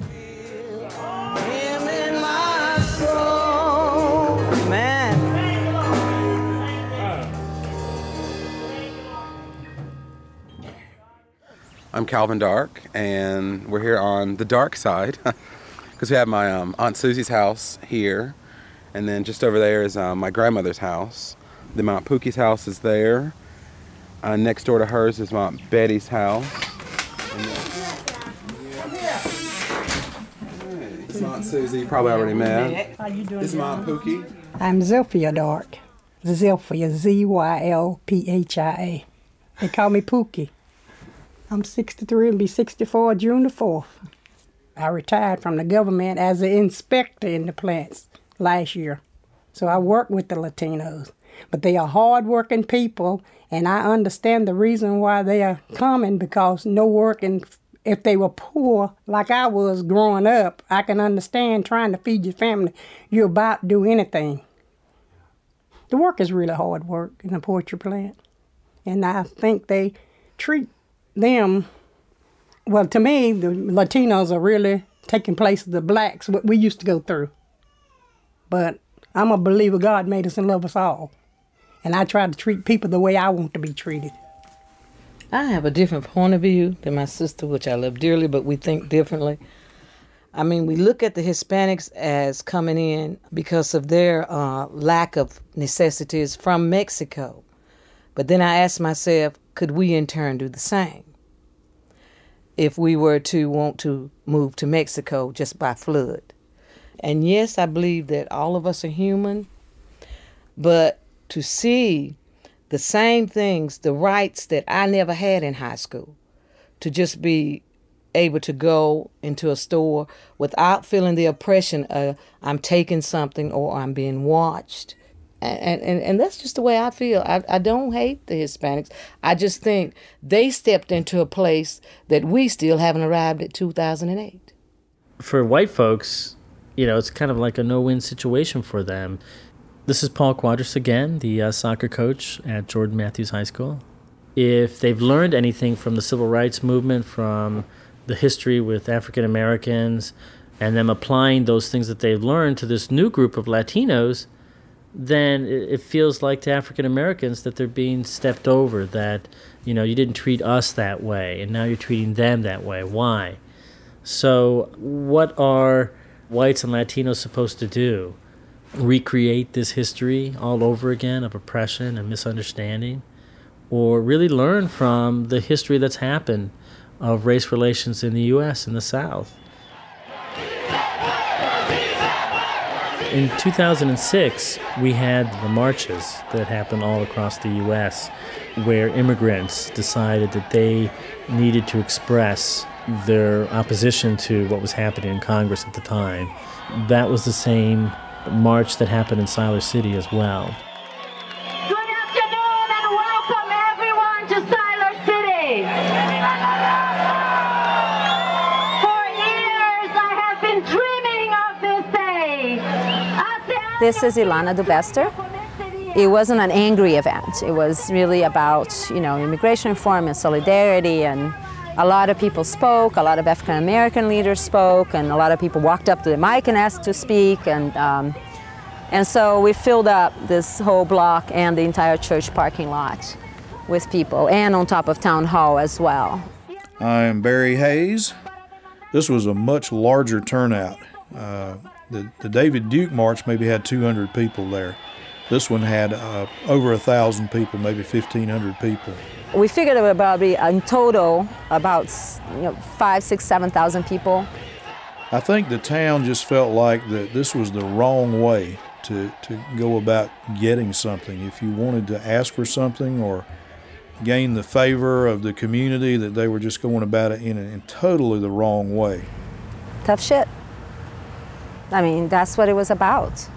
I'm 11.94 12.06
Calvin 12.06 12.40
Dark, 12.40 12.82
and 12.92 13.68
we're 13.68 13.80
here 13.80 14.00
on 14.00 14.34
the 14.34 14.44
dark 14.44 14.74
side 14.74 15.16
because 15.92 16.10
we 16.10 16.16
have 16.16 16.26
my 16.26 16.50
um, 16.50 16.74
Aunt 16.76 16.96
Susie's 16.96 17.28
house 17.28 17.78
here, 17.86 18.34
and 18.92 19.08
then 19.08 19.22
just 19.22 19.44
over 19.44 19.60
there 19.60 19.84
is 19.84 19.96
um, 19.96 20.18
my 20.18 20.30
grandmother's 20.30 20.78
house. 20.78 21.36
Then 21.76 21.84
my 21.84 21.94
Aunt 21.94 22.04
Pookie's 22.04 22.34
house 22.34 22.66
is 22.66 22.80
there. 22.80 23.32
Uh, 24.24 24.34
next 24.34 24.64
door 24.64 24.80
to 24.80 24.86
hers 24.86 25.20
is 25.20 25.30
my 25.30 25.46
Aunt 25.46 25.70
Betty's 25.70 26.08
house. 26.08 26.44
And 27.32 27.44
then- 27.44 27.60
This 31.06 31.16
is 31.16 31.22
Aunt 31.22 31.44
Susie, 31.44 31.78
you 31.78 31.86
probably 31.86 32.10
already 32.10 32.34
met. 32.34 32.96
How 32.98 33.06
you 33.06 33.22
doing? 33.22 33.40
This 33.40 33.52
is 33.52 33.56
my 33.56 33.74
Aunt 33.74 33.86
Pookie. 33.86 34.28
I'm 34.58 34.80
Zylphia 34.80 35.32
Dark. 35.32 35.78
Zylphia, 36.24 36.90
Z 36.90 37.24
Y 37.24 37.68
L 37.70 38.00
P 38.06 38.28
H 38.28 38.58
I 38.58 38.72
A. 38.72 39.04
They 39.60 39.68
call 39.68 39.90
me 39.90 40.00
Pookie. 40.00 40.48
I'm 41.54 41.62
63 41.62 42.30
and 42.30 42.38
be 42.38 42.48
64 42.48 43.14
June 43.14 43.44
the 43.44 43.48
4th. 43.48 43.84
I 44.76 44.88
retired 44.88 45.40
from 45.40 45.56
the 45.56 45.62
government 45.62 46.18
as 46.18 46.42
an 46.42 46.50
inspector 46.50 47.28
in 47.28 47.46
the 47.46 47.52
plants 47.52 48.08
last 48.40 48.74
year. 48.74 49.00
So 49.52 49.68
I 49.68 49.78
work 49.78 50.10
with 50.10 50.26
the 50.26 50.34
Latinos. 50.34 51.12
But 51.52 51.62
they 51.62 51.76
are 51.76 51.86
hardworking 51.86 52.64
people, 52.64 53.22
and 53.52 53.68
I 53.68 53.84
understand 53.84 54.48
the 54.48 54.54
reason 54.54 54.98
why 54.98 55.22
they 55.22 55.44
are 55.44 55.60
coming 55.74 56.18
because 56.18 56.66
no 56.66 56.86
work 56.86 57.22
and 57.22 57.44
if 57.84 58.02
they 58.02 58.16
were 58.16 58.30
poor 58.30 58.92
like 59.06 59.30
I 59.30 59.46
was 59.46 59.84
growing 59.84 60.26
up, 60.26 60.60
I 60.70 60.82
can 60.82 60.98
understand 60.98 61.66
trying 61.66 61.92
to 61.92 61.98
feed 61.98 62.24
your 62.24 62.34
family. 62.34 62.74
You're 63.10 63.26
about 63.26 63.60
to 63.60 63.68
do 63.68 63.84
anything. 63.84 64.40
The 65.90 65.98
work 65.98 66.20
is 66.20 66.32
really 66.32 66.54
hard 66.54 66.88
work 66.88 67.12
in 67.22 67.32
the 67.32 67.38
poultry 67.38 67.78
plant. 67.78 68.18
And 68.84 69.06
I 69.06 69.22
think 69.22 69.68
they 69.68 69.92
treat 70.36 70.68
them, 71.14 71.66
well, 72.66 72.86
to 72.86 73.00
me, 73.00 73.32
the 73.32 73.48
Latinos 73.48 74.30
are 74.30 74.40
really 74.40 74.84
taking 75.06 75.36
place 75.36 75.66
of 75.66 75.72
the 75.72 75.80
blacks, 75.80 76.28
what 76.28 76.44
we 76.44 76.56
used 76.56 76.80
to 76.80 76.86
go 76.86 77.00
through. 77.00 77.30
But 78.50 78.78
I'm 79.14 79.30
a 79.30 79.36
believer 79.36 79.78
God 79.78 80.08
made 80.08 80.26
us 80.26 80.38
and 80.38 80.46
love 80.46 80.64
us 80.64 80.76
all. 80.76 81.12
And 81.84 81.94
I 81.94 82.04
try 82.04 82.26
to 82.26 82.34
treat 82.34 82.64
people 82.64 82.88
the 82.88 82.98
way 82.98 83.16
I 83.16 83.28
want 83.28 83.52
to 83.54 83.60
be 83.60 83.72
treated. 83.72 84.12
I 85.30 85.44
have 85.44 85.64
a 85.64 85.70
different 85.70 86.04
point 86.04 86.34
of 86.34 86.42
view 86.42 86.76
than 86.82 86.94
my 86.94 87.04
sister, 87.04 87.46
which 87.46 87.66
I 87.66 87.74
love 87.74 87.98
dearly, 87.98 88.28
but 88.28 88.44
we 88.44 88.56
think 88.56 88.88
differently. 88.88 89.38
I 90.32 90.42
mean, 90.42 90.66
we 90.66 90.76
look 90.76 91.02
at 91.02 91.14
the 91.14 91.22
Hispanics 91.22 91.92
as 91.92 92.42
coming 92.42 92.78
in 92.78 93.18
because 93.32 93.74
of 93.74 93.88
their 93.88 94.30
uh, 94.30 94.66
lack 94.66 95.16
of 95.16 95.40
necessities 95.54 96.34
from 96.34 96.70
Mexico. 96.70 97.44
But 98.14 98.28
then 98.28 98.40
I 98.40 98.56
ask 98.56 98.80
myself, 98.80 99.34
could 99.54 99.72
we 99.72 99.94
in 99.94 100.06
turn 100.06 100.38
do 100.38 100.48
the 100.48 100.58
same? 100.58 101.04
If 102.56 102.78
we 102.78 102.96
were 102.96 103.18
to 103.20 103.50
want 103.50 103.78
to 103.80 104.10
move 104.26 104.56
to 104.56 104.66
Mexico 104.66 105.32
just 105.32 105.58
by 105.58 105.74
flood. 105.74 106.22
And 107.00 107.28
yes, 107.28 107.58
I 107.58 107.66
believe 107.66 108.06
that 108.08 108.30
all 108.30 108.56
of 108.56 108.66
us 108.66 108.84
are 108.84 108.88
human, 108.88 109.48
but 110.56 111.00
to 111.30 111.42
see 111.42 112.16
the 112.68 112.78
same 112.78 113.26
things, 113.26 113.78
the 113.78 113.92
rights 113.92 114.46
that 114.46 114.64
I 114.68 114.86
never 114.86 115.14
had 115.14 115.42
in 115.42 115.54
high 115.54 115.74
school, 115.74 116.16
to 116.80 116.90
just 116.90 117.20
be 117.20 117.62
able 118.14 118.40
to 118.40 118.52
go 118.52 119.10
into 119.22 119.50
a 119.50 119.56
store 119.56 120.06
without 120.38 120.86
feeling 120.86 121.14
the 121.14 121.26
oppression 121.26 121.84
of 121.90 122.16
I'm 122.42 122.58
taking 122.58 123.00
something 123.00 123.52
or 123.52 123.76
I'm 123.76 123.92
being 123.92 124.24
watched. 124.24 124.94
And, 125.44 125.82
and, 125.82 126.02
and 126.02 126.20
that's 126.20 126.38
just 126.38 126.56
the 126.56 126.62
way 126.62 126.78
I 126.78 126.90
feel. 126.90 127.22
I, 127.24 127.42
I 127.48 127.58
don't 127.58 127.92
hate 127.92 128.26
the 128.26 128.34
Hispanics. 128.34 128.90
I 129.22 129.34
just 129.34 129.60
think 129.60 129.94
they 130.22 130.50
stepped 130.50 130.90
into 130.90 131.20
a 131.20 131.26
place 131.26 131.80
that 132.08 132.24
we 132.24 132.48
still 132.48 132.78
haven't 132.78 133.02
arrived 133.02 133.42
at 133.42 133.52
2008. 133.52 134.52
For 135.20 135.44
white 135.44 135.70
folks, 135.70 136.36
you 136.76 136.86
know, 136.86 136.98
it's 136.98 137.10
kind 137.10 137.30
of 137.30 137.38
like 137.38 137.58
a 137.58 137.62
no 137.62 137.80
win 137.80 138.00
situation 138.00 138.62
for 138.62 138.82
them. 138.82 139.18
This 139.86 140.02
is 140.02 140.08
Paul 140.08 140.34
Cuadros 140.34 140.74
again, 140.74 141.18
the 141.18 141.42
uh, 141.42 141.52
soccer 141.52 141.88
coach 141.88 142.40
at 142.46 142.66
Jordan 142.68 142.96
Matthews 142.96 143.30
High 143.30 143.44
School. 143.44 143.80
If 144.34 144.80
they've 144.80 145.00
learned 145.00 145.34
anything 145.34 145.76
from 145.76 145.94
the 145.94 146.02
civil 146.02 146.26
rights 146.26 146.62
movement, 146.62 147.04
from 147.04 147.64
the 148.06 148.14
history 148.14 148.60
with 148.60 148.88
African 148.88 149.24
Americans, 149.24 150.12
and 150.58 150.76
them 150.76 150.88
applying 150.88 151.44
those 151.44 151.70
things 151.70 151.88
that 151.88 151.98
they've 151.98 152.22
learned 152.22 152.56
to 152.58 152.66
this 152.66 152.90
new 152.90 153.10
group 153.10 153.36
of 153.36 153.46
Latinos, 153.46 154.26
then 154.94 155.46
it, 155.46 155.80
feels 155.80 156.22
like 156.22 156.40
to 156.42 156.52
African 156.52 156.86
Americans 156.86 157.42
that 157.42 157.56
they're 157.56 157.66
being 157.66 158.04
stepped 158.04 158.46
over, 158.46 158.86
that, 158.86 159.26
you 159.64 159.74
know, 159.74 159.82
you 159.82 159.94
didn't 159.94 160.14
treat 160.14 160.40
us 160.40 160.72
that 160.72 161.02
way, 161.02 161.40
and 161.40 161.50
now 161.50 161.64
you're 161.64 161.76
treating 161.76 162.14
them 162.14 162.42
that 162.42 162.62
way. 162.62 162.84
Why? 162.84 163.36
So, 164.04 164.70
what 164.76 165.36
are 165.38 165.90
whites 166.28 166.62
and 166.62 166.72
Latinos 166.72 167.16
supposed 167.16 167.58
to 167.58 167.66
do? 167.66 168.14
Recreate 168.74 169.52
this 169.52 169.72
history 169.72 170.34
all 170.38 170.62
over 170.62 170.90
again 170.90 171.24
of 171.24 171.34
oppression 171.34 171.98
and 171.98 172.08
misunderstanding? 172.08 173.02
Or 173.70 174.00
really 174.00 174.28
learn 174.28 174.68
from 174.68 175.26
the 175.26 175.40
history 175.40 175.78
that's 175.78 175.96
happened 175.96 176.50
of 177.00 177.26
race 177.26 177.50
relations 177.50 178.04
in 178.04 178.14
the 178.14 178.22
U.S. 178.22 178.66
and 178.66 178.76
the 178.76 178.80
South? 178.80 179.36
In 183.14 183.30
2006, 183.38 184.58
we 184.80 184.92
had 184.92 185.32
the 185.40 185.48
marches 185.48 186.16
that 186.32 186.48
happened 186.48 186.82
all 186.82 187.00
across 187.00 187.38
the 187.38 187.48
U.S., 187.48 188.08
where 188.64 188.88
immigrants 188.88 189.70
decided 189.70 190.32
that 190.32 190.50
they 190.50 190.90
needed 191.28 191.68
to 191.68 191.78
express 191.78 192.66
their 193.06 193.48
opposition 193.50 194.16
to 194.16 194.48
what 194.48 194.60
was 194.60 194.72
happening 194.72 195.14
in 195.14 195.20
Congress 195.20 195.64
at 195.64 195.74
the 195.74 195.80
time. 195.80 196.28
That 196.88 197.08
was 197.08 197.24
the 197.24 197.32
same 197.32 197.92
march 198.32 198.78
that 198.78 198.88
happened 198.88 199.20
in 199.20 199.28
Siler 199.28 199.62
City 199.62 199.92
as 199.92 200.10
well. 200.10 200.52
This 213.84 214.02
is 214.02 214.16
Ilana 214.16 214.56
Dubester. 214.56 215.12
It 215.94 216.06
wasn't 216.06 216.40
an 216.40 216.50
angry 216.50 216.94
event. 216.94 217.42
It 217.42 217.50
was 217.50 217.92
really 217.92 218.22
about, 218.22 218.74
you 218.88 218.98
know, 218.98 219.22
immigration 219.22 219.72
reform 219.72 220.06
and 220.06 220.16
solidarity 220.16 221.04
and 221.04 221.34
a 221.76 221.84
lot 221.84 222.08
of 222.08 222.18
people 222.18 222.44
spoke, 222.44 222.96
a 222.96 223.02
lot 223.02 223.18
of 223.18 223.26
African 223.26 223.56
American 223.56 224.08
leaders 224.08 224.40
spoke, 224.40 224.94
and 224.94 225.12
a 225.12 225.16
lot 225.16 225.32
of 225.32 225.38
people 225.38 225.60
walked 225.60 225.90
up 225.90 226.02
to 226.04 226.08
the 226.08 226.16
mic 226.16 226.48
and 226.48 226.56
asked 226.56 226.82
to 226.84 226.94
speak. 226.94 227.46
And, 227.46 227.76
um, 227.76 228.14
and 228.90 229.06
so 229.06 229.38
we 229.38 229.52
filled 229.52 229.86
up 229.86 230.14
this 230.28 230.60
whole 230.60 230.86
block 230.86 231.30
and 231.30 231.54
the 231.58 231.64
entire 231.64 231.98
church 231.98 232.32
parking 232.32 232.70
lot 232.70 233.14
with 233.68 233.90
people, 233.90 234.30
and 234.30 234.54
on 234.54 234.64
top 234.64 234.88
of 234.88 234.98
Town 234.98 235.26
Hall 235.26 235.58
as 235.58 235.78
well. 235.78 236.24
I 236.80 237.02
am 237.02 237.20
Barry 237.20 237.56
Hayes. 237.56 238.14
This 238.94 239.10
was 239.10 239.26
a 239.26 239.34
much 239.34 239.72
larger 239.72 240.22
turnout. 240.22 240.78
Uh, 241.14 241.56
the, 241.90 242.10
the 242.20 242.28
David 242.28 242.68
Duke 242.68 242.92
March 242.92 243.26
maybe 243.26 243.46
had 243.46 243.64
200 243.64 244.12
people 244.14 244.48
there. 244.50 244.76
This 245.30 245.48
one 245.48 245.62
had 245.62 245.92
uh, 245.92 246.26
over 246.48 246.72
a 246.72 246.78
thousand 246.78 247.30
people, 247.30 247.58
maybe 247.58 247.82
1,500 247.82 248.58
people. 248.60 248.94
We 249.34 249.48
figured 249.48 249.76
it 249.76 249.80
would 249.80 249.90
about 249.90 250.20
be 250.20 250.34
in 250.34 250.60
total 250.62 251.26
about 251.50 251.90
you 252.36 252.42
know, 252.42 252.54
five, 252.76 253.02
six, 253.02 253.24
seven 253.24 253.50
thousand 253.50 253.84
people. 253.86 254.26
I 255.10 255.20
think 255.20 255.48
the 255.48 255.58
town 255.58 256.04
just 256.04 256.24
felt 256.26 256.52
like 256.52 256.88
that 256.90 257.12
this 257.12 257.34
was 257.34 257.52
the 257.52 257.64
wrong 257.64 258.20
way 258.22 258.58
to, 258.84 259.12
to 259.22 259.40
go 259.56 259.76
about 259.76 260.10
getting 260.40 260.72
something. 260.72 261.22
If 261.22 261.42
you 261.42 261.50
wanted 261.50 261.86
to 261.88 262.06
ask 262.06 262.34
for 262.34 262.44
something 262.44 263.02
or 263.02 263.24
gain 264.02 264.34
the 264.34 264.42
favor 264.42 265.06
of 265.06 265.22
the 265.22 265.32
community, 265.32 265.96
that 265.96 266.10
they 266.10 266.28
were 266.28 266.38
just 266.38 266.60
going 266.60 266.82
about 266.82 267.12
it 267.12 267.22
in, 267.22 267.38
a, 267.38 267.42
in 267.42 267.62
totally 267.62 268.20
the 268.20 268.30
wrong 268.30 268.76
way. 268.76 269.04
Tough 269.84 270.00
shit. 270.00 270.28
I 271.74 271.82
mean, 271.82 272.08
that's 272.08 272.38
what 272.38 272.48
it 272.48 272.52
was 272.52 272.70
about. 272.70 273.28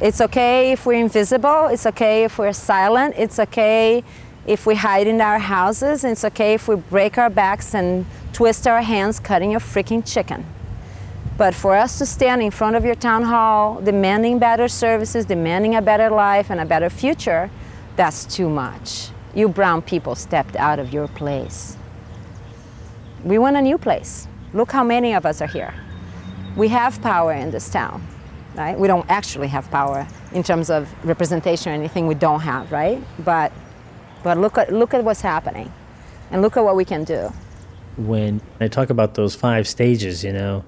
It's 0.00 0.22
okay 0.22 0.72
if 0.72 0.86
we're 0.86 0.94
invisible. 0.94 1.66
It's 1.66 1.84
okay 1.84 2.24
if 2.24 2.38
we're 2.38 2.54
silent. 2.54 3.16
It's 3.18 3.38
okay 3.38 4.02
if 4.46 4.64
we 4.64 4.74
hide 4.76 5.06
in 5.06 5.20
our 5.20 5.38
houses. 5.38 6.02
It's 6.02 6.24
okay 6.24 6.54
if 6.54 6.68
we 6.68 6.76
break 6.76 7.18
our 7.18 7.28
backs 7.28 7.74
and 7.74 8.06
twist 8.32 8.66
our 8.66 8.80
hands 8.80 9.20
cutting 9.20 9.50
your 9.50 9.60
freaking 9.60 10.02
chicken. 10.10 10.46
But 11.36 11.54
for 11.54 11.76
us 11.76 11.98
to 11.98 12.06
stand 12.06 12.42
in 12.42 12.50
front 12.50 12.76
of 12.76 12.84
your 12.86 12.94
town 12.94 13.24
hall 13.24 13.82
demanding 13.82 14.38
better 14.38 14.66
services, 14.66 15.26
demanding 15.26 15.74
a 15.74 15.82
better 15.82 16.08
life 16.08 16.50
and 16.50 16.60
a 16.60 16.64
better 16.64 16.88
future, 16.88 17.50
that's 17.94 18.24
too 18.24 18.48
much. 18.48 19.10
You 19.34 19.50
brown 19.50 19.82
people 19.82 20.14
stepped 20.14 20.56
out 20.56 20.78
of 20.78 20.94
your 20.94 21.08
place. 21.08 21.76
We 23.22 23.36
want 23.36 23.58
a 23.58 23.62
new 23.62 23.76
place. 23.76 24.26
Look 24.54 24.72
how 24.72 24.82
many 24.82 25.12
of 25.12 25.26
us 25.26 25.42
are 25.42 25.46
here. 25.46 25.74
We 26.56 26.68
have 26.68 27.00
power 27.02 27.32
in 27.32 27.50
this 27.50 27.68
town 27.70 28.06
right? 28.54 28.78
We 28.78 28.88
don't 28.88 29.08
actually 29.08 29.48
have 29.48 29.70
power 29.70 30.06
in 30.32 30.42
terms 30.42 30.70
of 30.70 30.92
representation 31.04 31.72
or 31.72 31.74
anything 31.74 32.06
we 32.06 32.14
don't 32.14 32.40
have, 32.40 32.70
right? 32.72 33.02
But 33.24 33.52
but 34.22 34.38
look 34.38 34.58
at 34.58 34.72
look 34.72 34.94
at 34.94 35.04
what's 35.04 35.20
happening 35.20 35.72
and 36.30 36.42
look 36.42 36.56
at 36.56 36.64
what 36.64 36.76
we 36.76 36.84
can 36.84 37.04
do. 37.04 37.32
When 37.96 38.40
I 38.60 38.68
talk 38.68 38.90
about 38.90 39.14
those 39.14 39.34
five 39.34 39.66
stages, 39.66 40.24
you 40.24 40.32
know, 40.32 40.64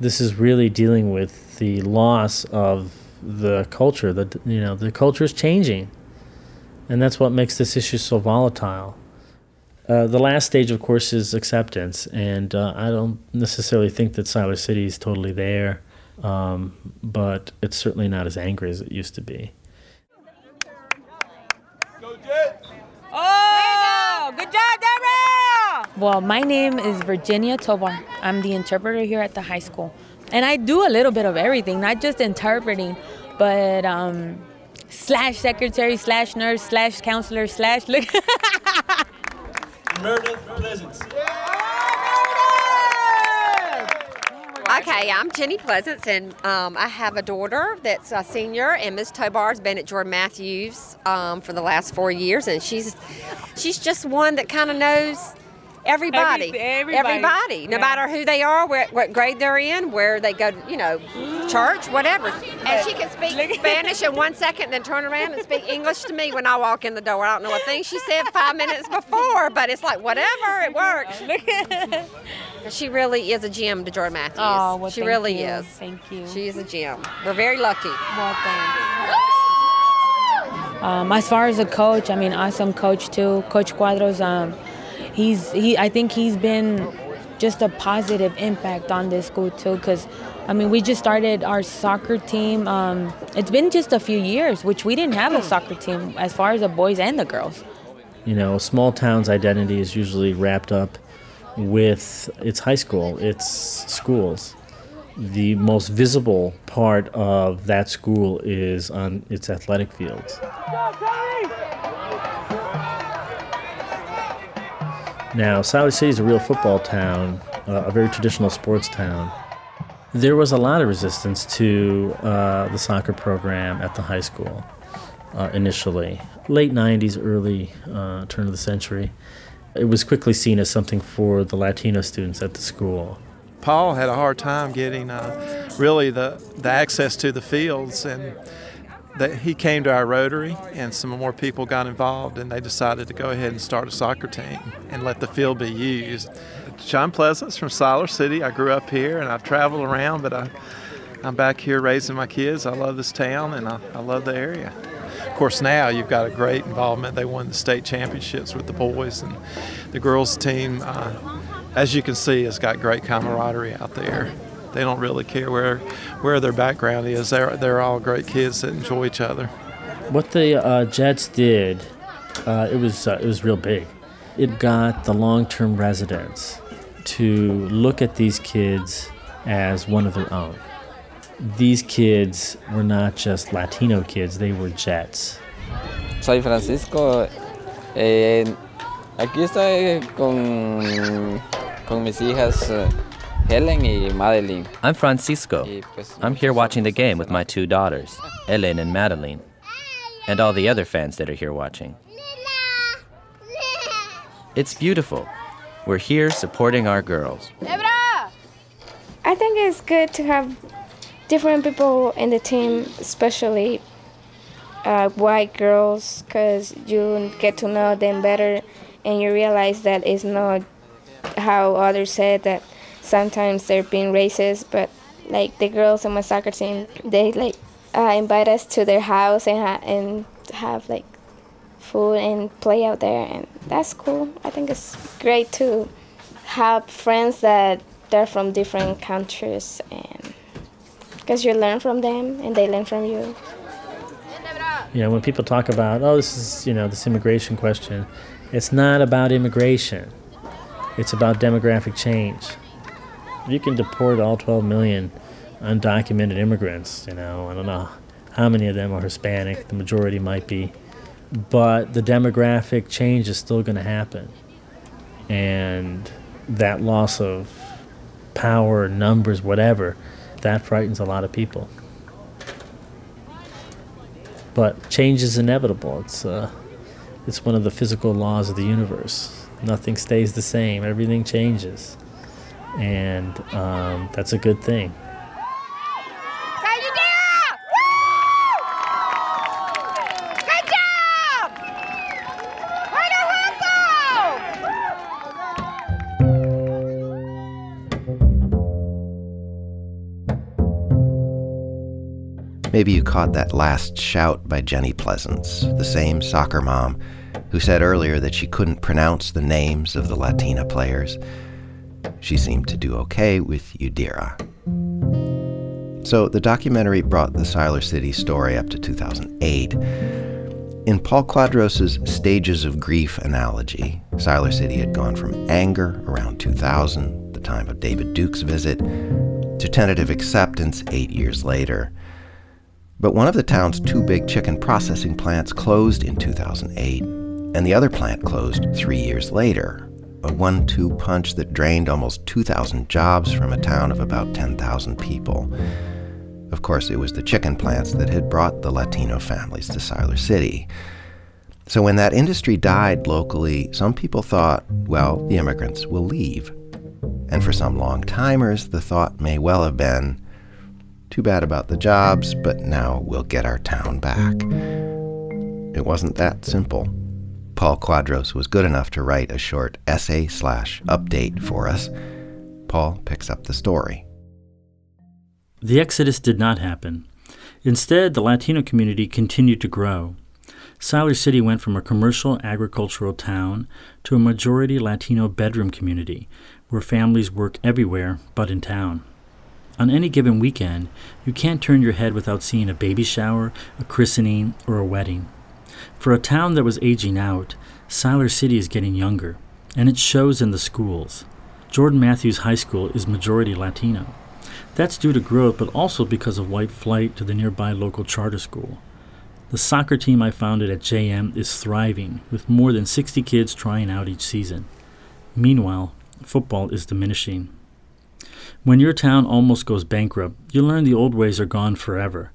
this 0.00 0.20
is 0.20 0.34
really 0.34 0.68
dealing 0.68 1.12
with 1.12 1.58
the 1.58 1.80
loss 1.82 2.44
of 2.46 2.92
the 3.22 3.66
culture. 3.70 4.12
The 4.12 4.40
you 4.44 4.60
know, 4.60 4.74
the 4.74 4.92
culture 4.92 5.24
is 5.24 5.32
changing. 5.32 5.90
And 6.88 7.02
that's 7.02 7.18
what 7.18 7.32
makes 7.32 7.58
this 7.58 7.76
issue 7.76 7.98
so 7.98 8.18
volatile. 8.20 8.96
Uh, 9.88 10.06
the 10.06 10.18
last 10.18 10.46
stage, 10.46 10.70
of 10.70 10.80
course, 10.80 11.12
is 11.12 11.32
acceptance, 11.32 12.06
and 12.08 12.54
uh, 12.54 12.72
I 12.76 12.90
don't 12.90 13.20
necessarily 13.32 13.88
think 13.88 14.14
that 14.14 14.26
Siler 14.26 14.58
City 14.58 14.84
is 14.84 14.98
totally 14.98 15.32
there 15.32 15.82
um, 16.22 16.94
but 17.02 17.52
it's 17.62 17.76
certainly 17.76 18.08
not 18.08 18.26
as 18.26 18.36
angry 18.36 18.70
as 18.70 18.80
it 18.80 18.92
used 18.92 19.14
to 19.16 19.20
be. 19.20 19.52
Oh, 23.18 24.34
good 24.36 24.52
job, 24.52 24.80
Deborah! 24.80 25.88
Well, 25.96 26.20
my 26.20 26.40
name 26.40 26.78
is 26.78 27.02
Virginia 27.02 27.56
Tovar. 27.56 27.98
I'm 28.22 28.42
the 28.42 28.54
interpreter 28.54 29.00
here 29.00 29.20
at 29.20 29.34
the 29.34 29.42
high 29.42 29.58
school. 29.58 29.94
And 30.32 30.44
I 30.44 30.56
do 30.56 30.86
a 30.86 30.90
little 30.90 31.12
bit 31.12 31.24
of 31.24 31.36
everything, 31.36 31.80
not 31.80 32.00
just 32.00 32.20
interpreting, 32.20 32.96
but 33.38 33.84
um, 33.84 34.42
slash 34.88 35.38
secretary, 35.38 35.96
slash 35.96 36.34
nurse, 36.34 36.62
slash 36.62 37.00
counselor, 37.00 37.46
slash 37.46 37.88
look. 37.88 38.04
Meredith 40.02 40.38
Pleasance. 40.46 41.00
Okay, 44.78 45.10
I'm 45.10 45.30
Jenny 45.30 45.58
Pleasance, 45.58 46.06
and 46.06 46.34
um, 46.44 46.76
I 46.76 46.88
have 46.88 47.16
a 47.16 47.22
daughter 47.22 47.78
that's 47.82 48.12
a 48.12 48.22
senior, 48.24 48.74
and 48.74 48.96
Miss 48.96 49.10
Tovar's 49.10 49.60
been 49.60 49.78
at 49.78 49.86
Jordan 49.86 50.10
Matthews 50.10 50.96
um, 51.06 51.40
for 51.40 51.52
the 51.52 51.62
last 51.62 51.94
four 51.94 52.10
years, 52.10 52.48
and 52.48 52.62
she's 52.62 52.96
she's 53.56 53.78
just 53.78 54.04
one 54.04 54.34
that 54.34 54.48
kind 54.48 54.70
of 54.70 54.76
knows 54.76 55.34
everybody, 55.86 56.46
Every- 56.48 56.58
everybody. 56.60 57.08
everybody, 57.08 57.66
no 57.66 57.76
Yeah. 57.76 57.80
matter 57.80 58.08
who 58.08 58.24
they 58.24 58.42
are, 58.42 58.66
where, 58.66 58.86
what 58.90 59.12
grade 59.12 59.38
they're 59.38 59.58
in, 59.58 59.92
where 59.92 60.20
they 60.20 60.32
go, 60.32 60.50
you 60.68 60.76
know, 60.76 60.98
church, 61.48 61.86
whatever. 61.88 62.28
And 62.66 62.84
she 62.86 62.92
can 62.94 63.08
speak 63.10 63.54
Spanish 63.54 64.02
in 64.02 64.14
one 64.14 64.34
second, 64.34 64.70
then 64.72 64.82
turn 64.82 65.04
around 65.04 65.32
and 65.32 65.42
speak 65.42 65.68
English 65.68 66.02
to 66.02 66.12
me 66.12 66.32
when 66.32 66.46
I 66.46 66.56
walk 66.56 66.84
in 66.84 66.94
the 66.94 67.00
door. 67.00 67.24
I 67.24 67.34
don't 67.34 67.42
know 67.44 67.50
what 67.50 67.62
thing 67.62 67.82
she 67.82 67.98
said 68.00 68.24
five 68.32 68.56
minutes 68.56 68.88
before, 68.88 69.50
but 69.50 69.70
it's 69.70 69.82
like 69.82 70.00
whatever, 70.02 70.60
it 70.66 70.74
works. 70.74 71.22
She 72.68 72.88
really 72.88 73.32
is 73.32 73.44
a 73.44 73.48
gem 73.48 73.84
to 73.84 73.90
Jordan 73.92 74.14
Matthews. 74.14 74.38
Oh, 74.40 74.76
well, 74.76 74.90
she 74.90 75.00
thank 75.02 75.08
really 75.08 75.40
you. 75.40 75.46
is. 75.46 75.64
Thank 75.66 76.00
you. 76.10 76.26
She 76.26 76.48
is 76.48 76.56
a 76.56 76.64
gem. 76.64 77.00
We're 77.24 77.32
very 77.32 77.58
lucky. 77.58 77.90
Well, 78.16 78.34
Um, 80.82 81.10
as 81.10 81.28
far 81.28 81.46
as 81.46 81.58
a 81.58 81.64
coach, 81.64 82.10
I 82.10 82.16
mean, 82.16 82.32
awesome 82.32 82.72
coach 82.72 83.08
too, 83.08 83.42
Coach 83.48 83.74
Cuadros. 83.74 84.20
Um, 84.20 84.52
he's 85.16 85.50
he. 85.52 85.76
I 85.76 85.88
think 85.88 86.12
he's 86.12 86.36
been 86.36 86.96
just 87.38 87.60
a 87.62 87.68
positive 87.68 88.36
impact 88.38 88.92
on 88.92 89.08
this 89.08 89.26
school 89.26 89.50
too, 89.50 89.74
because 89.76 90.06
I 90.46 90.52
mean, 90.52 90.70
we 90.70 90.80
just 90.80 91.00
started 91.00 91.42
our 91.42 91.62
soccer 91.62 92.18
team. 92.18 92.68
Um, 92.68 93.12
it's 93.34 93.50
been 93.50 93.70
just 93.70 93.92
a 93.92 93.98
few 93.98 94.18
years, 94.18 94.64
which 94.64 94.84
we 94.84 94.94
didn't 94.94 95.14
have 95.14 95.32
a 95.32 95.42
soccer 95.42 95.74
team 95.74 96.14
as 96.18 96.32
far 96.32 96.52
as 96.52 96.60
the 96.60 96.68
boys 96.68 96.98
and 96.98 97.18
the 97.18 97.24
girls. 97.24 97.64
You 98.24 98.34
know, 98.34 98.56
a 98.56 98.60
small 98.60 98.92
town's 98.92 99.28
identity 99.28 99.80
is 99.80 99.96
usually 99.96 100.32
wrapped 100.32 100.72
up 100.72 100.98
with 101.56 102.30
its 102.42 102.60
high 102.60 102.74
school, 102.74 103.18
its 103.18 103.46
schools. 103.92 104.54
The 105.16 105.54
most 105.54 105.88
visible 105.88 106.52
part 106.66 107.08
of 107.14 107.66
that 107.66 107.88
school 107.88 108.40
is 108.40 108.90
on 108.90 109.24
its 109.30 109.48
athletic 109.48 109.90
fields. 109.92 110.38
Now, 115.36 115.60
Siler 115.60 115.92
City 115.92 116.08
is 116.08 116.18
a 116.18 116.24
real 116.24 116.38
football 116.38 116.78
town, 116.78 117.42
uh, 117.68 117.84
a 117.84 117.90
very 117.90 118.08
traditional 118.08 118.48
sports 118.48 118.88
town. 118.88 119.30
There 120.14 120.34
was 120.34 120.50
a 120.50 120.56
lot 120.56 120.80
of 120.80 120.88
resistance 120.88 121.44
to 121.56 122.16
uh, 122.22 122.68
the 122.68 122.78
soccer 122.78 123.12
program 123.12 123.82
at 123.82 123.94
the 123.94 124.00
high 124.00 124.20
school 124.20 124.64
uh, 125.34 125.50
initially. 125.52 126.22
Late 126.48 126.72
90s, 126.72 127.22
early 127.22 127.70
uh, 127.92 128.24
turn 128.30 128.46
of 128.46 128.52
the 128.52 128.56
century. 128.56 129.12
It 129.74 129.84
was 129.84 130.04
quickly 130.04 130.32
seen 130.32 130.58
as 130.58 130.70
something 130.70 131.02
for 131.02 131.44
the 131.44 131.56
Latino 131.56 132.00
students 132.00 132.40
at 132.40 132.54
the 132.54 132.62
school. 132.62 133.18
Paul 133.60 133.94
had 133.94 134.08
a 134.08 134.14
hard 134.14 134.38
time 134.38 134.72
getting 134.72 135.10
uh, 135.10 135.68
really 135.78 136.08
the, 136.08 136.42
the 136.56 136.70
access 136.70 137.14
to 137.16 137.30
the 137.30 137.42
fields, 137.42 138.06
and 138.06 138.34
that 139.18 139.38
he 139.38 139.54
came 139.54 139.84
to 139.84 139.92
our 139.92 140.06
Rotary, 140.06 140.56
and 140.72 140.92
some 140.92 141.10
more 141.10 141.32
people 141.32 141.64
got 141.66 141.86
involved, 141.86 142.38
and 142.38 142.52
they 142.52 142.60
decided 142.60 143.08
to 143.08 143.14
go 143.14 143.30
ahead 143.30 143.50
and 143.50 143.60
start 143.60 143.88
a 143.88 143.90
soccer 143.90 144.26
team 144.26 144.58
and 144.90 145.04
let 145.04 145.20
the 145.20 145.26
field 145.26 145.58
be 145.58 145.70
used. 145.70 146.28
John 146.78 147.10
Pleasance 147.10 147.56
from 147.56 147.68
Siler 147.68 148.08
City. 148.08 148.42
I 148.42 148.50
grew 148.50 148.70
up 148.72 148.90
here, 148.90 149.18
and 149.18 149.28
I've 149.28 149.42
traveled 149.42 149.82
around, 149.82 150.22
but 150.22 150.32
I, 150.32 150.50
I'm 151.24 151.34
back 151.34 151.60
here 151.60 151.80
raising 151.80 152.14
my 152.14 152.26
kids. 152.26 152.66
I 152.66 152.74
love 152.74 152.96
this 152.96 153.12
town, 153.12 153.54
and 153.54 153.66
I, 153.66 153.80
I 153.94 154.00
love 154.00 154.24
the 154.26 154.36
area. 154.36 154.72
Of 155.26 155.34
course, 155.34 155.62
now 155.62 155.88
you've 155.88 156.08
got 156.08 156.26
a 156.26 156.30
great 156.30 156.64
involvement. 156.66 157.14
They 157.14 157.24
won 157.24 157.48
the 157.48 157.54
state 157.54 157.84
championships 157.84 158.54
with 158.54 158.66
the 158.66 158.72
boys, 158.74 159.22
and 159.22 159.34
the 159.92 160.00
girls 160.00 160.36
team, 160.36 160.82
uh, 160.82 161.40
as 161.74 161.94
you 161.94 162.02
can 162.02 162.14
see, 162.14 162.44
has 162.44 162.58
got 162.58 162.80
great 162.80 163.02
camaraderie 163.02 163.74
out 163.74 163.94
there. 163.94 164.32
They 164.76 164.82
don't 164.82 165.00
really 165.00 165.24
care 165.24 165.50
where 165.50 165.78
where 166.20 166.38
their 166.38 166.52
background 166.52 167.06
is. 167.08 167.30
They're 167.30 167.56
they're 167.56 167.80
all 167.80 167.98
great 167.98 168.26
kids 168.26 168.60
that 168.60 168.74
enjoy 168.74 169.06
each 169.06 169.22
other. 169.22 169.46
What 170.10 170.32
the 170.32 170.62
uh, 170.62 170.84
Jets 170.84 171.28
did, 171.28 171.80
uh, 172.44 172.68
it 172.70 172.76
was 172.76 173.08
uh, 173.08 173.18
it 173.18 173.24
was 173.24 173.42
real 173.42 173.56
big. 173.56 173.86
It 174.36 174.58
got 174.58 175.04
the 175.04 175.14
long-term 175.14 175.78
residents 175.78 176.60
to 177.16 177.66
look 177.68 178.02
at 178.02 178.16
these 178.16 178.38
kids 178.40 179.08
as 179.46 179.88
one 179.88 180.06
of 180.06 180.12
their 180.12 180.30
own. 180.30 180.58
These 181.56 181.82
kids 181.82 182.58
were 182.70 182.84
not 182.84 183.16
just 183.16 183.54
Latino 183.54 184.02
kids; 184.02 184.36
they 184.36 184.52
were 184.52 184.68
Jets. 184.68 185.38
Soy 186.20 186.42
Francisco. 186.42 187.30
Eh, 187.94 188.44
aquí 189.16 189.42
estoy 189.42 190.00
con, 190.18 191.40
con 191.88 192.04
mis 192.04 192.20
hijas. 192.20 192.70
Helen 193.48 193.84
y 193.84 194.10
Madeline. 194.12 194.66
I'm 194.82 194.94
Francisco. 194.94 195.64
I'm 196.20 196.34
here 196.34 196.52
watching 196.52 196.82
the 196.82 196.90
game 196.90 197.16
with 197.16 197.30
my 197.30 197.44
two 197.44 197.64
daughters, 197.64 198.18
Helen 198.48 198.80
and 198.80 198.92
Madeline, 198.92 199.40
and 200.26 200.40
all 200.40 200.52
the 200.52 200.68
other 200.68 200.84
fans 200.84 201.16
that 201.18 201.30
are 201.30 201.34
here 201.34 201.52
watching. 201.52 201.94
It's 204.56 204.74
beautiful. 204.74 205.28
We're 205.86 205.98
here 205.98 206.28
supporting 206.30 206.88
our 206.88 207.02
girls. 207.02 207.52
I 207.62 209.34
think 209.36 209.58
it's 209.58 209.80
good 209.80 210.12
to 210.14 210.24
have 210.24 210.56
different 211.28 211.62
people 211.62 212.10
in 212.12 212.30
the 212.30 212.40
team, 212.40 212.80
especially 212.98 213.80
uh, 214.84 215.10
white 215.10 215.54
girls, 215.54 216.22
because 216.22 216.74
you 216.84 217.30
get 217.38 217.56
to 217.58 217.68
know 217.68 217.94
them 217.94 218.22
better 218.22 218.60
and 219.04 219.20
you 219.20 219.32
realize 219.32 219.82
that 219.82 220.04
it's 220.04 220.24
not 220.24 220.62
how 221.36 221.76
others 221.76 222.10
said 222.10 222.42
that 222.42 222.62
sometimes 223.06 223.66
they're 223.66 223.82
being 223.82 224.12
racist, 224.12 224.66
but 224.70 224.90
like 225.28 225.58
the 225.58 225.68
girls 225.68 226.04
on 226.04 226.12
my 226.12 226.20
soccer 226.20 226.50
team, 226.50 226.86
they 227.04 227.32
like 227.32 227.56
uh, 227.94 228.12
invite 228.16 228.48
us 228.48 228.66
to 228.66 228.84
their 228.84 229.00
house 229.00 229.46
and, 229.46 229.58
ha- 229.58 229.80
and 229.84 230.24
have 230.52 230.88
like 230.88 231.04
food 231.78 232.14
and 232.14 232.60
play 232.60 232.84
out 232.84 233.00
there, 233.00 233.26
and 233.26 233.46
that's 233.68 233.94
cool. 233.94 234.28
I 234.44 234.50
think 234.50 234.70
it's 234.70 234.96
great 235.18 235.52
to 235.52 235.88
have 236.44 236.88
friends 236.90 237.40
that 237.40 237.80
they're 238.10 238.26
from 238.26 238.52
different 238.52 239.02
countries 239.02 239.80
and 239.90 240.32
because 241.18 241.44
you 241.44 241.52
learn 241.54 241.80
from 241.80 242.02
them 242.02 242.38
and 242.40 242.54
they 242.54 242.68
learn 242.68 242.84
from 242.84 243.04
you. 243.04 243.34
You 244.94 245.02
know, 245.02 245.10
when 245.10 245.20
people 245.20 245.42
talk 245.42 245.68
about, 245.68 246.00
oh, 246.02 246.16
this 246.16 246.36
is, 246.36 246.66
you 246.66 246.72
know, 246.72 246.86
this 246.86 247.04
immigration 247.06 247.56
question, 247.56 248.06
it's 248.52 248.72
not 248.72 249.02
about 249.02 249.32
immigration. 249.32 250.12
It's 250.96 251.12
about 251.12 251.40
demographic 251.40 251.96
change. 251.96 252.46
You 253.48 253.60
can 253.60 253.76
deport 253.76 254.18
all 254.18 254.36
12 254.36 254.64
million 254.64 255.10
undocumented 255.60 256.36
immigrants, 256.36 257.06
you 257.08 257.14
know, 257.14 257.48
I 257.48 257.54
don't 257.54 257.66
know 257.66 257.88
how 258.32 258.48
many 258.48 258.66
of 258.68 258.74
them 258.74 258.92
are 258.92 259.00
Hispanic, 259.00 259.68
the 259.68 259.74
majority 259.74 260.18
might 260.18 260.46
be, 260.46 260.72
but 261.50 261.94
the 261.94 262.02
demographic 262.02 262.88
change 262.88 263.28
is 263.28 263.38
still 263.38 263.62
going 263.62 263.76
to 263.76 263.82
happen. 263.82 264.28
And 265.28 266.10
that 266.48 266.80
loss 266.80 267.20
of 267.20 267.50
power, 268.34 268.88
numbers, 268.88 269.42
whatever, 269.42 269.96
that 270.42 270.62
frightens 270.62 271.00
a 271.00 271.04
lot 271.04 271.24
of 271.24 271.32
people. 271.32 271.68
But 274.54 274.88
change 274.88 275.22
is 275.22 275.36
inevitable. 275.36 276.00
It's 276.00 276.24
uh, 276.24 276.50
it's 277.26 277.44
one 277.44 277.54
of 277.54 277.64
the 277.64 277.70
physical 277.70 278.14
laws 278.14 278.48
of 278.48 278.56
the 278.56 278.64
universe. 278.64 279.46
Nothing 279.62 279.96
stays 279.96 280.34
the 280.34 280.42
same. 280.42 280.84
Everything 280.84 281.24
changes, 281.24 281.96
and 282.78 283.40
um, 283.54 284.08
that's 284.12 284.32
a 284.32 284.38
good 284.38 284.62
thing. 284.62 284.92
Maybe 302.72 302.92
you 302.92 303.02
caught 303.02 303.32
that 303.32 303.54
last 303.54 303.96
shout 303.96 304.46
by 304.46 304.60
Jenny 304.60 304.92
Pleasance, 304.92 305.62
the 305.62 305.82
same 305.82 306.20
soccer 306.20 306.60
mom 306.60 306.98
who 307.50 307.58
said 307.58 307.80
earlier 307.80 308.20
that 308.20 308.34
she 308.34 308.46
couldn't 308.46 308.82
pronounce 308.82 309.32
the 309.32 309.40
names 309.40 309.96
of 309.96 310.08
the 310.08 310.14
Latina 310.14 310.62
players. 310.62 311.16
She 312.20 312.36
seemed 312.36 312.68
to 312.68 312.76
do 312.76 312.94
okay 312.96 313.40
with 313.40 313.72
Yadira. 313.74 314.36
So 316.06 316.28
the 316.28 316.40
documentary 316.40 317.02
brought 317.02 317.32
the 317.32 317.40
Siler 317.40 317.82
City 317.82 318.12
story 318.12 318.56
up 318.56 318.68
to 318.70 318.78
2008. 318.78 319.74
In 320.86 321.00
Paul 321.00 321.24
Cuadros' 321.24 322.06
Stages 322.06 322.64
of 322.64 322.78
Grief 322.78 323.18
analogy, 323.18 324.00
Siler 324.12 324.52
City 324.52 324.76
had 324.76 324.94
gone 324.94 325.16
from 325.16 325.50
anger 325.50 326.00
around 326.06 326.38
2000, 326.38 327.32
the 327.32 327.40
time 327.40 327.68
of 327.68 327.80
David 327.80 328.14
Duke's 328.14 328.42
visit, 328.42 328.78
to 328.78 329.68
tentative 329.68 330.10
acceptance 330.10 330.84
eight 330.92 331.10
years 331.10 331.44
later. 331.44 331.92
But 333.00 333.14
one 333.14 333.26
of 333.26 333.34
the 333.34 333.42
town's 333.42 333.80
two 333.80 334.00
big 334.00 334.28
chicken 334.28 334.60
processing 334.60 335.16
plants 335.16 335.52
closed 335.52 336.04
in 336.04 336.14
2008, 336.14 337.02
and 337.02 337.66
the 337.66 337.74
other 337.74 337.90
plant 337.90 338.24
closed 338.24 338.64
three 338.76 339.00
years 339.00 339.32
later. 339.32 339.85
A 340.26 340.32
one 340.32 340.66
two 340.66 340.90
punch 340.96 341.36
that 341.36 341.52
drained 341.52 341.88
almost 341.88 342.26
2,000 342.26 342.88
jobs 342.88 343.32
from 343.32 343.52
a 343.52 343.60
town 343.60 343.92
of 343.92 344.00
about 344.00 344.34
10,000 344.34 344.98
people. 344.98 345.52
Of 346.50 346.62
course, 346.62 346.90
it 346.90 346.96
was 346.96 347.12
the 347.12 347.22
chicken 347.22 347.54
plants 347.54 347.92
that 347.92 348.08
had 348.08 348.28
brought 348.28 348.62
the 348.62 348.72
Latino 348.72 349.20
families 349.20 349.68
to 349.68 349.78
Siler 349.78 350.18
City. 350.18 350.66
So 351.68 351.80
when 351.80 351.94
that 351.96 352.12
industry 352.12 352.56
died 352.56 353.06
locally, 353.06 353.68
some 353.72 353.94
people 353.94 354.22
thought, 354.22 354.64
well, 354.68 355.24
the 355.28 355.36
immigrants 355.36 355.86
will 355.86 356.04
leave. 356.04 356.50
And 357.28 357.44
for 357.44 357.52
some 357.52 357.78
long 357.78 358.02
timers, 358.02 358.68
the 358.68 358.80
thought 358.80 359.20
may 359.20 359.38
well 359.38 359.62
have 359.62 359.76
been, 359.76 360.20
too 361.10 361.22
bad 361.22 361.44
about 361.44 361.68
the 361.68 361.76
jobs, 361.76 362.34
but 362.34 362.58
now 362.58 363.00
we'll 363.04 363.22
get 363.22 363.46
our 363.46 363.58
town 363.58 364.00
back. 364.00 364.34
It 365.76 365.86
wasn't 365.86 366.16
that 366.16 366.44
simple. 366.44 366.88
Paul 367.56 367.78
Cuadros 367.78 368.34
was 368.34 368.46
good 368.46 368.66
enough 368.66 368.90
to 368.90 369.02
write 369.02 369.32
a 369.32 369.38
short 369.38 369.78
essay 369.86 370.26
slash 370.26 370.82
update 370.82 371.42
for 371.42 371.66
us. 371.66 371.88
Paul 372.68 373.00
picks 373.06 373.30
up 373.30 373.44
the 373.44 373.54
story. 373.54 374.04
The 375.62 375.80
exodus 375.80 376.20
did 376.20 376.38
not 376.38 376.58
happen. 376.58 377.08
Instead, 377.62 378.12
the 378.12 378.20
Latino 378.20 378.62
community 378.62 379.06
continued 379.06 379.62
to 379.62 379.68
grow. 379.68 380.14
Siler 380.78 381.16
City 381.16 381.40
went 381.40 381.62
from 381.62 381.74
a 381.74 381.82
commercial 381.82 382.38
agricultural 382.44 383.14
town 383.14 383.66
to 384.04 384.14
a 384.14 384.20
majority 384.20 384.78
Latino 384.78 385.26
bedroom 385.26 385.70
community 385.70 386.28
where 386.68 386.82
families 386.82 387.32
work 387.32 387.58
everywhere 387.64 388.20
but 388.34 388.50
in 388.50 388.60
town. 388.60 389.02
On 389.78 389.90
any 389.90 390.10
given 390.10 390.38
weekend, 390.38 390.88
you 391.24 391.32
can't 391.32 391.62
turn 391.62 391.80
your 391.80 391.92
head 391.92 392.12
without 392.12 392.42
seeing 392.42 392.68
a 392.68 392.74
baby 392.74 393.02
shower, 393.02 393.52
a 393.78 393.84
christening, 393.84 394.54
or 394.66 394.76
a 394.78 394.84
wedding. 394.84 395.26
For 395.98 396.12
a 396.12 396.18
town 396.18 396.54
that 396.54 396.64
was 396.64 396.78
aging 396.82 397.18
out, 397.18 397.56
Siler 397.88 398.30
City 398.30 398.58
is 398.58 398.68
getting 398.68 398.94
younger, 398.94 399.36
and 399.76 399.88
it 399.88 399.98
shows 399.98 400.40
in 400.40 400.50
the 400.50 400.58
schools. 400.58 401.24
Jordan 401.70 402.00
Matthews 402.00 402.38
High 402.38 402.54
School 402.54 402.90
is 402.90 403.06
majority 403.06 403.54
Latino. 403.54 404.14
That's 404.76 404.98
due 404.98 405.12
to 405.12 405.20
growth, 405.20 405.58
but 405.58 405.68
also 405.74 406.04
because 406.04 406.38
of 406.38 406.50
white 406.50 406.70
flight 406.70 407.16
to 407.16 407.24
the 407.24 407.34
nearby 407.34 407.72
local 407.72 408.04
charter 408.04 408.38
school. 408.38 408.78
The 409.50 409.58
soccer 409.58 409.96
team 409.96 410.22
I 410.22 410.30
founded 410.30 410.70
at 410.70 410.80
JM 410.80 411.36
is 411.36 411.60
thriving, 411.60 412.20
with 412.30 412.48
more 412.48 412.72
than 412.72 412.84
60 412.84 413.22
kids 413.22 413.54
trying 413.54 413.90
out 413.90 414.08
each 414.08 414.22
season. 414.22 414.66
Meanwhile, 415.34 415.94
football 416.22 416.70
is 416.70 416.86
diminishing. 416.86 417.48
When 418.64 418.80
your 418.80 418.92
town 418.92 419.24
almost 419.24 419.66
goes 419.66 419.84
bankrupt, 419.84 420.36
you 420.52 420.62
learn 420.62 420.84
the 420.84 420.94
old 420.94 421.14
ways 421.14 421.38
are 421.38 421.46
gone 421.46 421.76
forever. 421.76 422.32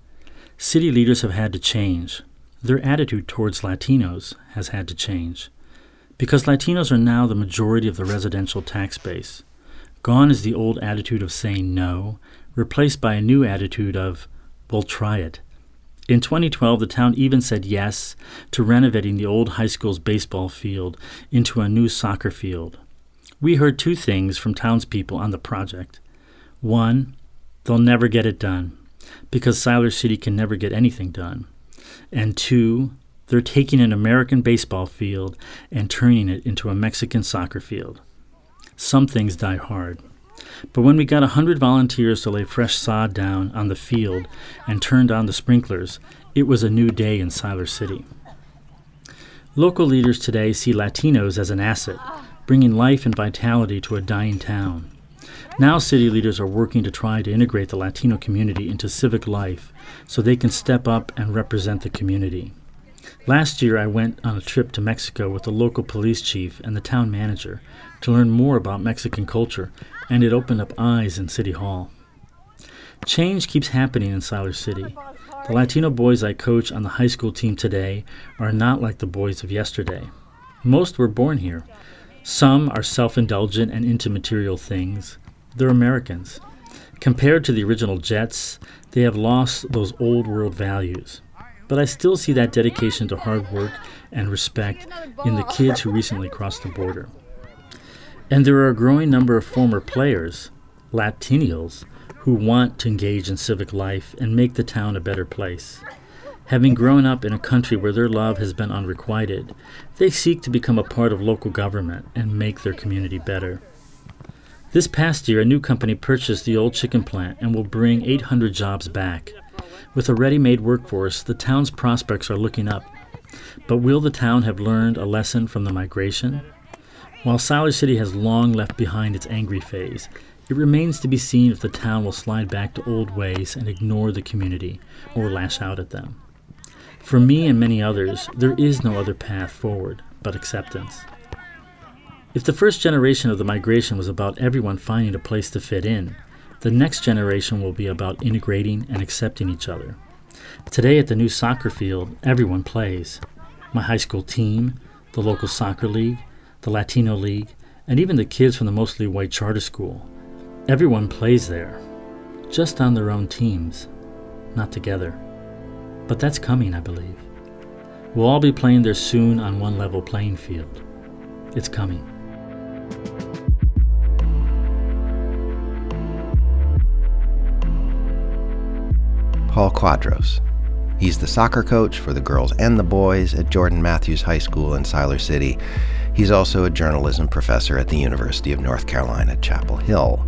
City 0.57 0.91
leaders 0.91 1.21
have 1.21 1.31
had 1.31 1.51
to 1.53 1.59
change. 1.59 2.21
Their 2.63 2.83
attitude 2.85 3.27
towards 3.27 3.61
Latinos 3.61 4.35
has 4.51 4.69
had 4.69 4.87
to 4.87 4.95
change. 4.95 5.49
Because 6.17 6.43
Latinos 6.43 6.91
are 6.91 6.97
now 6.97 7.25
the 7.25 7.33
majority 7.33 7.87
of 7.87 7.97
the 7.97 8.05
residential 8.05 8.61
tax 8.61 8.97
base. 8.99 9.43
Gone 10.03 10.29
is 10.29 10.43
the 10.43 10.53
old 10.53 10.77
attitude 10.79 11.23
of 11.23 11.31
saying 11.31 11.73
no, 11.73 12.19
replaced 12.55 13.01
by 13.01 13.15
a 13.15 13.21
new 13.21 13.43
attitude 13.43 13.95
of, 13.95 14.27
we'll 14.69 14.83
try 14.83 15.17
it. 15.17 15.39
In 16.07 16.21
2012, 16.21 16.79
the 16.79 16.87
town 16.87 17.13
even 17.15 17.41
said 17.41 17.65
yes 17.65 18.15
to 18.51 18.63
renovating 18.63 19.17
the 19.17 19.25
old 19.25 19.49
high 19.49 19.67
school's 19.67 19.99
baseball 19.99 20.49
field 20.49 20.97
into 21.31 21.61
a 21.61 21.69
new 21.69 21.87
soccer 21.87 22.31
field. 22.31 22.77
We 23.39 23.55
heard 23.55 23.79
two 23.79 23.95
things 23.95 24.37
from 24.37 24.53
townspeople 24.53 25.17
on 25.17 25.31
the 25.31 25.37
project. 25.37 25.99
One, 26.59 27.15
they'll 27.63 27.79
never 27.79 28.07
get 28.07 28.25
it 28.25 28.37
done 28.37 28.77
because 29.31 29.57
Siler 29.57 29.91
City 29.91 30.17
can 30.17 30.35
never 30.35 30.55
get 30.55 30.73
anything 30.73 31.09
done. 31.11 31.47
And 32.11 32.35
two, 32.35 32.91
they're 33.27 33.41
taking 33.41 33.79
an 33.79 33.93
American 33.93 34.41
baseball 34.41 34.85
field 34.85 35.37
and 35.71 35.89
turning 35.89 36.29
it 36.29 36.45
into 36.45 36.69
a 36.69 36.75
Mexican 36.75 37.23
soccer 37.23 37.59
field. 37.59 38.01
Some 38.75 39.07
things 39.07 39.35
die 39.35 39.57
hard. 39.57 39.99
But 40.73 40.81
when 40.81 40.97
we 40.97 41.05
got 41.05 41.23
a 41.23 41.27
hundred 41.27 41.59
volunteers 41.59 42.21
to 42.23 42.29
lay 42.29 42.43
fresh 42.43 42.75
sod 42.75 43.13
down 43.13 43.51
on 43.51 43.67
the 43.67 43.75
field 43.75 44.27
and 44.67 44.81
turned 44.81 45.11
on 45.11 45.27
the 45.27 45.33
sprinklers, 45.33 45.99
it 46.35 46.43
was 46.43 46.63
a 46.63 46.69
new 46.69 46.89
day 46.89 47.19
in 47.19 47.29
Siler 47.29 47.69
City. 47.69 48.05
Local 49.55 49.85
leaders 49.85 50.19
today 50.19 50.53
see 50.53 50.73
Latinos 50.73 51.37
as 51.37 51.49
an 51.49 51.59
asset, 51.59 51.97
bringing 52.45 52.75
life 52.75 53.05
and 53.05 53.15
vitality 53.15 53.79
to 53.81 53.95
a 53.95 54.01
dying 54.01 54.39
town. 54.39 54.90
Now, 55.61 55.77
city 55.77 56.09
leaders 56.09 56.39
are 56.39 56.47
working 56.47 56.83
to 56.85 56.89
try 56.89 57.21
to 57.21 57.31
integrate 57.31 57.69
the 57.69 57.75
Latino 57.75 58.17
community 58.17 58.67
into 58.67 58.89
civic 58.89 59.27
life 59.27 59.71
so 60.07 60.19
they 60.19 60.35
can 60.35 60.49
step 60.49 60.87
up 60.87 61.11
and 61.15 61.35
represent 61.35 61.83
the 61.83 61.89
community. 61.91 62.51
Last 63.27 63.61
year, 63.61 63.77
I 63.77 63.85
went 63.85 64.19
on 64.23 64.35
a 64.35 64.41
trip 64.41 64.71
to 64.71 64.81
Mexico 64.81 65.29
with 65.29 65.43
the 65.43 65.51
local 65.51 65.83
police 65.83 66.23
chief 66.23 66.61
and 66.61 66.75
the 66.75 66.81
town 66.81 67.11
manager 67.11 67.61
to 68.01 68.11
learn 68.11 68.31
more 68.31 68.57
about 68.57 68.81
Mexican 68.81 69.27
culture 69.27 69.71
and 70.09 70.23
it 70.23 70.33
opened 70.33 70.61
up 70.61 70.73
eyes 70.79 71.19
in 71.19 71.29
City 71.29 71.51
Hall. 71.51 71.91
Change 73.05 73.47
keeps 73.47 73.67
happening 73.67 74.11
in 74.11 74.21
Siler 74.21 74.55
City. 74.55 74.95
The 75.45 75.53
Latino 75.53 75.91
boys 75.91 76.23
I 76.23 76.33
coach 76.33 76.71
on 76.71 76.81
the 76.81 76.97
high 76.97 77.05
school 77.05 77.31
team 77.31 77.55
today 77.55 78.03
are 78.39 78.51
not 78.51 78.81
like 78.81 78.97
the 78.97 79.05
boys 79.05 79.43
of 79.43 79.51
yesterday. 79.51 80.09
Most 80.63 80.97
were 80.97 81.07
born 81.07 81.37
here. 81.37 81.67
Some 82.23 82.67
are 82.71 82.81
self 82.81 83.15
indulgent 83.15 83.71
and 83.71 83.85
into 83.85 84.09
material 84.09 84.57
things. 84.57 85.19
They're 85.55 85.69
Americans. 85.69 86.39
Compared 86.99 87.43
to 87.45 87.51
the 87.51 87.63
original 87.63 87.97
Jets, 87.97 88.59
they 88.91 89.01
have 89.01 89.15
lost 89.15 89.71
those 89.71 89.93
old 89.99 90.27
world 90.27 90.53
values. 90.53 91.21
But 91.67 91.79
I 91.79 91.85
still 91.85 92.17
see 92.17 92.33
that 92.33 92.51
dedication 92.51 93.07
to 93.07 93.17
hard 93.17 93.51
work 93.51 93.71
and 94.11 94.29
respect 94.29 94.87
in 95.25 95.35
the 95.35 95.43
kids 95.43 95.81
who 95.81 95.91
recently 95.91 96.29
crossed 96.29 96.63
the 96.63 96.69
border. 96.69 97.09
And 98.29 98.45
there 98.45 98.57
are 98.57 98.69
a 98.69 98.75
growing 98.75 99.09
number 99.09 99.35
of 99.35 99.45
former 99.45 99.81
players, 99.81 100.51
Latinials, 100.93 101.85
who 102.19 102.33
want 102.33 102.77
to 102.79 102.87
engage 102.87 103.29
in 103.29 103.37
civic 103.37 103.73
life 103.73 104.15
and 104.19 104.35
make 104.35 104.53
the 104.53 104.63
town 104.63 104.95
a 104.95 105.01
better 105.01 105.25
place. 105.25 105.81
Having 106.45 106.73
grown 106.73 107.05
up 107.05 107.25
in 107.25 107.33
a 107.33 107.39
country 107.39 107.77
where 107.77 107.93
their 107.93 108.09
love 108.09 108.37
has 108.37 108.53
been 108.53 108.71
unrequited, 108.71 109.55
they 109.97 110.09
seek 110.09 110.41
to 110.41 110.49
become 110.49 110.77
a 110.77 110.83
part 110.83 111.13
of 111.13 111.21
local 111.21 111.49
government 111.49 112.05
and 112.13 112.37
make 112.37 112.61
their 112.61 112.73
community 112.73 113.17
better. 113.17 113.61
This 114.73 114.87
past 114.87 115.27
year, 115.27 115.41
a 115.41 115.45
new 115.45 115.59
company 115.59 115.95
purchased 115.95 116.45
the 116.45 116.55
old 116.55 116.73
chicken 116.73 117.03
plant 117.03 117.39
and 117.41 117.53
will 117.53 117.65
bring 117.65 118.05
800 118.05 118.53
jobs 118.53 118.87
back. 118.87 119.33
With 119.93 120.07
a 120.07 120.15
ready 120.15 120.37
made 120.37 120.61
workforce, 120.61 121.23
the 121.23 121.33
town's 121.33 121.69
prospects 121.69 122.31
are 122.31 122.37
looking 122.37 122.69
up. 122.69 122.85
But 123.67 123.77
will 123.77 123.99
the 123.99 124.09
town 124.09 124.43
have 124.43 124.61
learned 124.61 124.95
a 124.95 125.05
lesson 125.05 125.47
from 125.47 125.65
the 125.65 125.73
migration? 125.73 126.41
While 127.23 127.37
Siler 127.37 127.73
City 127.73 127.97
has 127.97 128.15
long 128.15 128.53
left 128.53 128.77
behind 128.77 129.13
its 129.13 129.27
angry 129.27 129.59
phase, 129.59 130.07
it 130.49 130.55
remains 130.55 131.01
to 131.01 131.09
be 131.09 131.17
seen 131.17 131.51
if 131.51 131.59
the 131.59 131.67
town 131.67 132.05
will 132.05 132.13
slide 132.13 132.47
back 132.47 132.73
to 132.75 132.89
old 132.89 133.13
ways 133.13 133.57
and 133.57 133.67
ignore 133.67 134.13
the 134.13 134.21
community 134.21 134.79
or 135.15 135.29
lash 135.29 135.61
out 135.61 135.79
at 135.79 135.89
them. 135.89 136.21
For 136.99 137.19
me 137.19 137.47
and 137.47 137.59
many 137.59 137.83
others, 137.83 138.29
there 138.37 138.55
is 138.57 138.85
no 138.85 138.97
other 138.97 139.13
path 139.13 139.51
forward 139.51 140.01
but 140.21 140.33
acceptance. 140.33 141.01
If 142.33 142.45
the 142.45 142.53
first 142.53 142.79
generation 142.79 143.29
of 143.29 143.37
the 143.37 143.43
migration 143.43 143.97
was 143.97 144.07
about 144.07 144.39
everyone 144.39 144.77
finding 144.77 145.15
a 145.15 145.19
place 145.19 145.49
to 145.49 145.59
fit 145.59 145.85
in, 145.85 146.15
the 146.61 146.71
next 146.71 147.03
generation 147.03 147.61
will 147.61 147.73
be 147.73 147.87
about 147.87 148.23
integrating 148.23 148.85
and 148.89 149.01
accepting 149.01 149.49
each 149.49 149.67
other. 149.67 149.97
Today 150.69 150.97
at 150.97 151.07
the 151.07 151.15
new 151.15 151.27
soccer 151.27 151.69
field, 151.69 152.15
everyone 152.23 152.63
plays. 152.63 153.19
My 153.73 153.81
high 153.81 153.97
school 153.97 154.23
team, 154.23 154.79
the 155.11 155.21
local 155.21 155.49
soccer 155.49 155.89
league, 155.89 156.19
the 156.61 156.69
Latino 156.69 157.15
league, 157.15 157.49
and 157.85 157.99
even 157.99 158.15
the 158.15 158.23
kids 158.23 158.55
from 158.55 158.65
the 158.65 158.71
mostly 158.71 159.07
white 159.07 159.31
charter 159.31 159.59
school. 159.59 160.07
Everyone 160.69 161.09
plays 161.09 161.49
there, 161.49 161.81
just 162.49 162.79
on 162.79 162.93
their 162.93 163.11
own 163.11 163.27
teams, 163.27 163.89
not 164.55 164.71
together. 164.71 165.19
But 166.07 166.19
that's 166.19 166.39
coming, 166.39 166.75
I 166.75 166.79
believe. 166.79 167.17
We'll 168.15 168.27
all 168.27 168.39
be 168.39 168.53
playing 168.53 168.83
there 168.83 168.93
soon 168.93 169.37
on 169.41 169.59
one 169.59 169.77
level 169.77 170.01
playing 170.01 170.37
field. 170.37 170.81
It's 171.57 171.67
coming. 171.67 172.07
Paul 179.51 179.69
Cuadros. 179.69 180.39
He's 180.97 181.17
the 181.17 181.27
soccer 181.27 181.61
coach 181.61 181.99
for 181.99 182.13
the 182.13 182.21
girls 182.21 182.53
and 182.53 182.79
the 182.79 182.83
boys 182.83 183.33
at 183.33 183.49
Jordan 183.49 183.81
Matthews 183.81 184.21
High 184.21 184.37
School 184.37 184.75
in 184.75 184.83
Siler 184.83 185.19
City. 185.19 185.57
He's 186.13 186.31
also 186.31 186.63
a 186.63 186.69
journalism 186.69 187.27
professor 187.27 187.77
at 187.77 187.89
the 187.89 187.97
University 187.97 188.53
of 188.53 188.61
North 188.61 188.87
Carolina, 188.87 189.35
Chapel 189.37 189.75
Hill. 189.75 190.25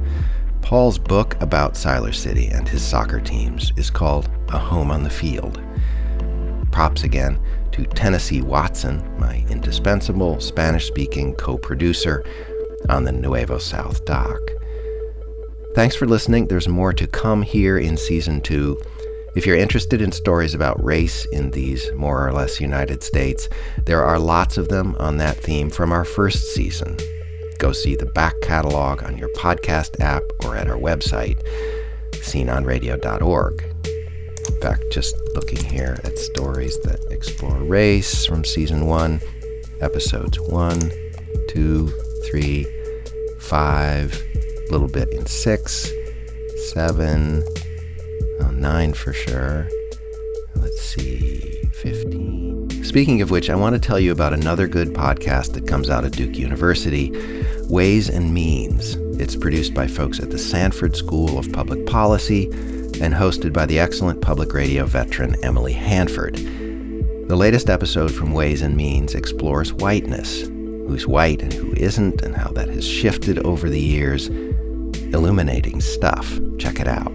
Paul's 0.61 0.97
book 0.97 1.39
about 1.41 1.75
Siler 1.75 2.13
City 2.13 2.47
and 2.47 2.67
his 2.67 2.81
soccer 2.81 3.21
teams 3.21 3.71
is 3.77 3.89
called 3.89 4.29
A 4.49 4.57
Home 4.57 4.91
on 4.91 5.03
the 5.03 5.09
Field. 5.09 5.61
Props 6.71 7.03
again 7.03 7.39
to 7.71 7.85
Tennessee 7.85 8.41
Watson, 8.41 9.01
my 9.19 9.45
indispensable 9.49 10.39
Spanish 10.41 10.87
speaking 10.87 11.33
co 11.35 11.57
producer 11.57 12.25
on 12.89 13.03
the 13.03 13.11
Nuevo 13.11 13.57
South 13.57 14.03
doc. 14.05 14.39
Thanks 15.75 15.95
for 15.95 16.05
listening. 16.05 16.47
There's 16.47 16.67
more 16.67 16.93
to 16.93 17.07
come 17.07 17.41
here 17.41 17.77
in 17.77 17.97
season 17.97 18.41
two. 18.41 18.79
If 19.35 19.47
you're 19.47 19.57
interested 19.57 20.01
in 20.01 20.11
stories 20.11 20.53
about 20.53 20.83
race 20.83 21.25
in 21.31 21.49
these 21.49 21.91
more 21.93 22.27
or 22.27 22.31
less 22.31 22.61
United 22.61 23.01
States, 23.01 23.49
there 23.85 24.03
are 24.03 24.19
lots 24.19 24.57
of 24.57 24.69
them 24.69 24.95
on 24.99 25.17
that 25.17 25.37
theme 25.37 25.71
from 25.71 25.91
our 25.91 26.05
first 26.05 26.53
season. 26.53 26.97
Go 27.57 27.71
see 27.71 27.95
the 27.95 28.05
back 28.05 28.35
catalog 28.41 29.01
on 29.01 29.17
your 29.17 29.29
podcast 29.29 29.99
app 29.99 30.21
or 30.45 30.55
at 30.55 30.67
our 30.67 30.77
website, 30.77 31.41
sceneonradio.org. 32.11 33.63
In 34.49 34.61
fact, 34.61 34.83
just 34.91 35.15
looking 35.33 35.63
here 35.63 35.99
at 36.03 36.19
stories 36.19 36.79
that 36.81 37.03
explore 37.09 37.57
race 37.63 38.27
from 38.27 38.45
season 38.45 38.85
one, 38.85 39.19
episodes 39.81 40.39
one, 40.39 40.91
two, 41.47 41.91
three, 42.29 42.65
five, 43.39 44.21
a 44.67 44.71
little 44.71 44.87
bit 44.87 45.09
in 45.09 45.25
six, 45.25 45.91
seven, 46.71 47.43
oh, 48.41 48.51
nine 48.51 48.93
for 48.93 49.13
sure. 49.13 49.67
Let's 50.55 50.81
see, 50.81 51.69
15. 51.73 52.83
Speaking 52.83 53.21
of 53.21 53.31
which, 53.31 53.49
I 53.49 53.55
want 53.55 53.73
to 53.73 53.79
tell 53.79 53.99
you 53.99 54.11
about 54.11 54.33
another 54.33 54.67
good 54.67 54.89
podcast 54.89 55.53
that 55.53 55.67
comes 55.67 55.89
out 55.89 56.05
of 56.05 56.11
Duke 56.11 56.37
University 56.37 57.11
Ways 57.69 58.09
and 58.09 58.33
Means. 58.33 58.95
It's 59.19 59.35
produced 59.35 59.73
by 59.73 59.87
folks 59.87 60.19
at 60.19 60.29
the 60.29 60.37
Sanford 60.37 60.95
School 60.95 61.37
of 61.37 61.51
Public 61.51 61.85
Policy 61.85 62.45
and 63.01 63.13
hosted 63.13 63.51
by 63.51 63.65
the 63.65 63.79
excellent 63.79 64.21
public 64.21 64.53
radio 64.53 64.85
veteran 64.85 65.35
Emily 65.43 65.73
Hanford. 65.73 66.35
The 67.27 67.35
latest 67.35 67.69
episode 67.69 68.13
from 68.13 68.31
Ways 68.31 68.61
and 68.61 68.77
Means 68.77 69.15
explores 69.15 69.73
whiteness 69.73 70.47
who's 70.87 71.07
white 71.07 71.41
and 71.41 71.53
who 71.53 71.73
isn't, 71.73 72.21
and 72.21 72.35
how 72.35 72.49
that 72.51 72.69
has 72.69 72.85
shifted 72.87 73.39
over 73.39 73.69
the 73.69 73.79
years. 73.79 74.27
Illuminating 75.13 75.81
stuff. 75.81 76.39
Check 76.57 76.79
it 76.79 76.87
out. 76.87 77.13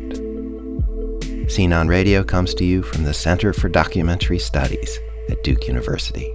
Scene 1.51 1.73
on 1.73 1.89
Radio 1.89 2.23
comes 2.23 2.55
to 2.55 2.65
you 2.65 2.83
from 2.83 3.05
the 3.05 3.15
Center 3.15 3.53
for 3.53 3.69
Documentary 3.69 4.39
Studies 4.39 5.01
at 5.31 5.43
Duke 5.43 5.67
University. 5.67 6.33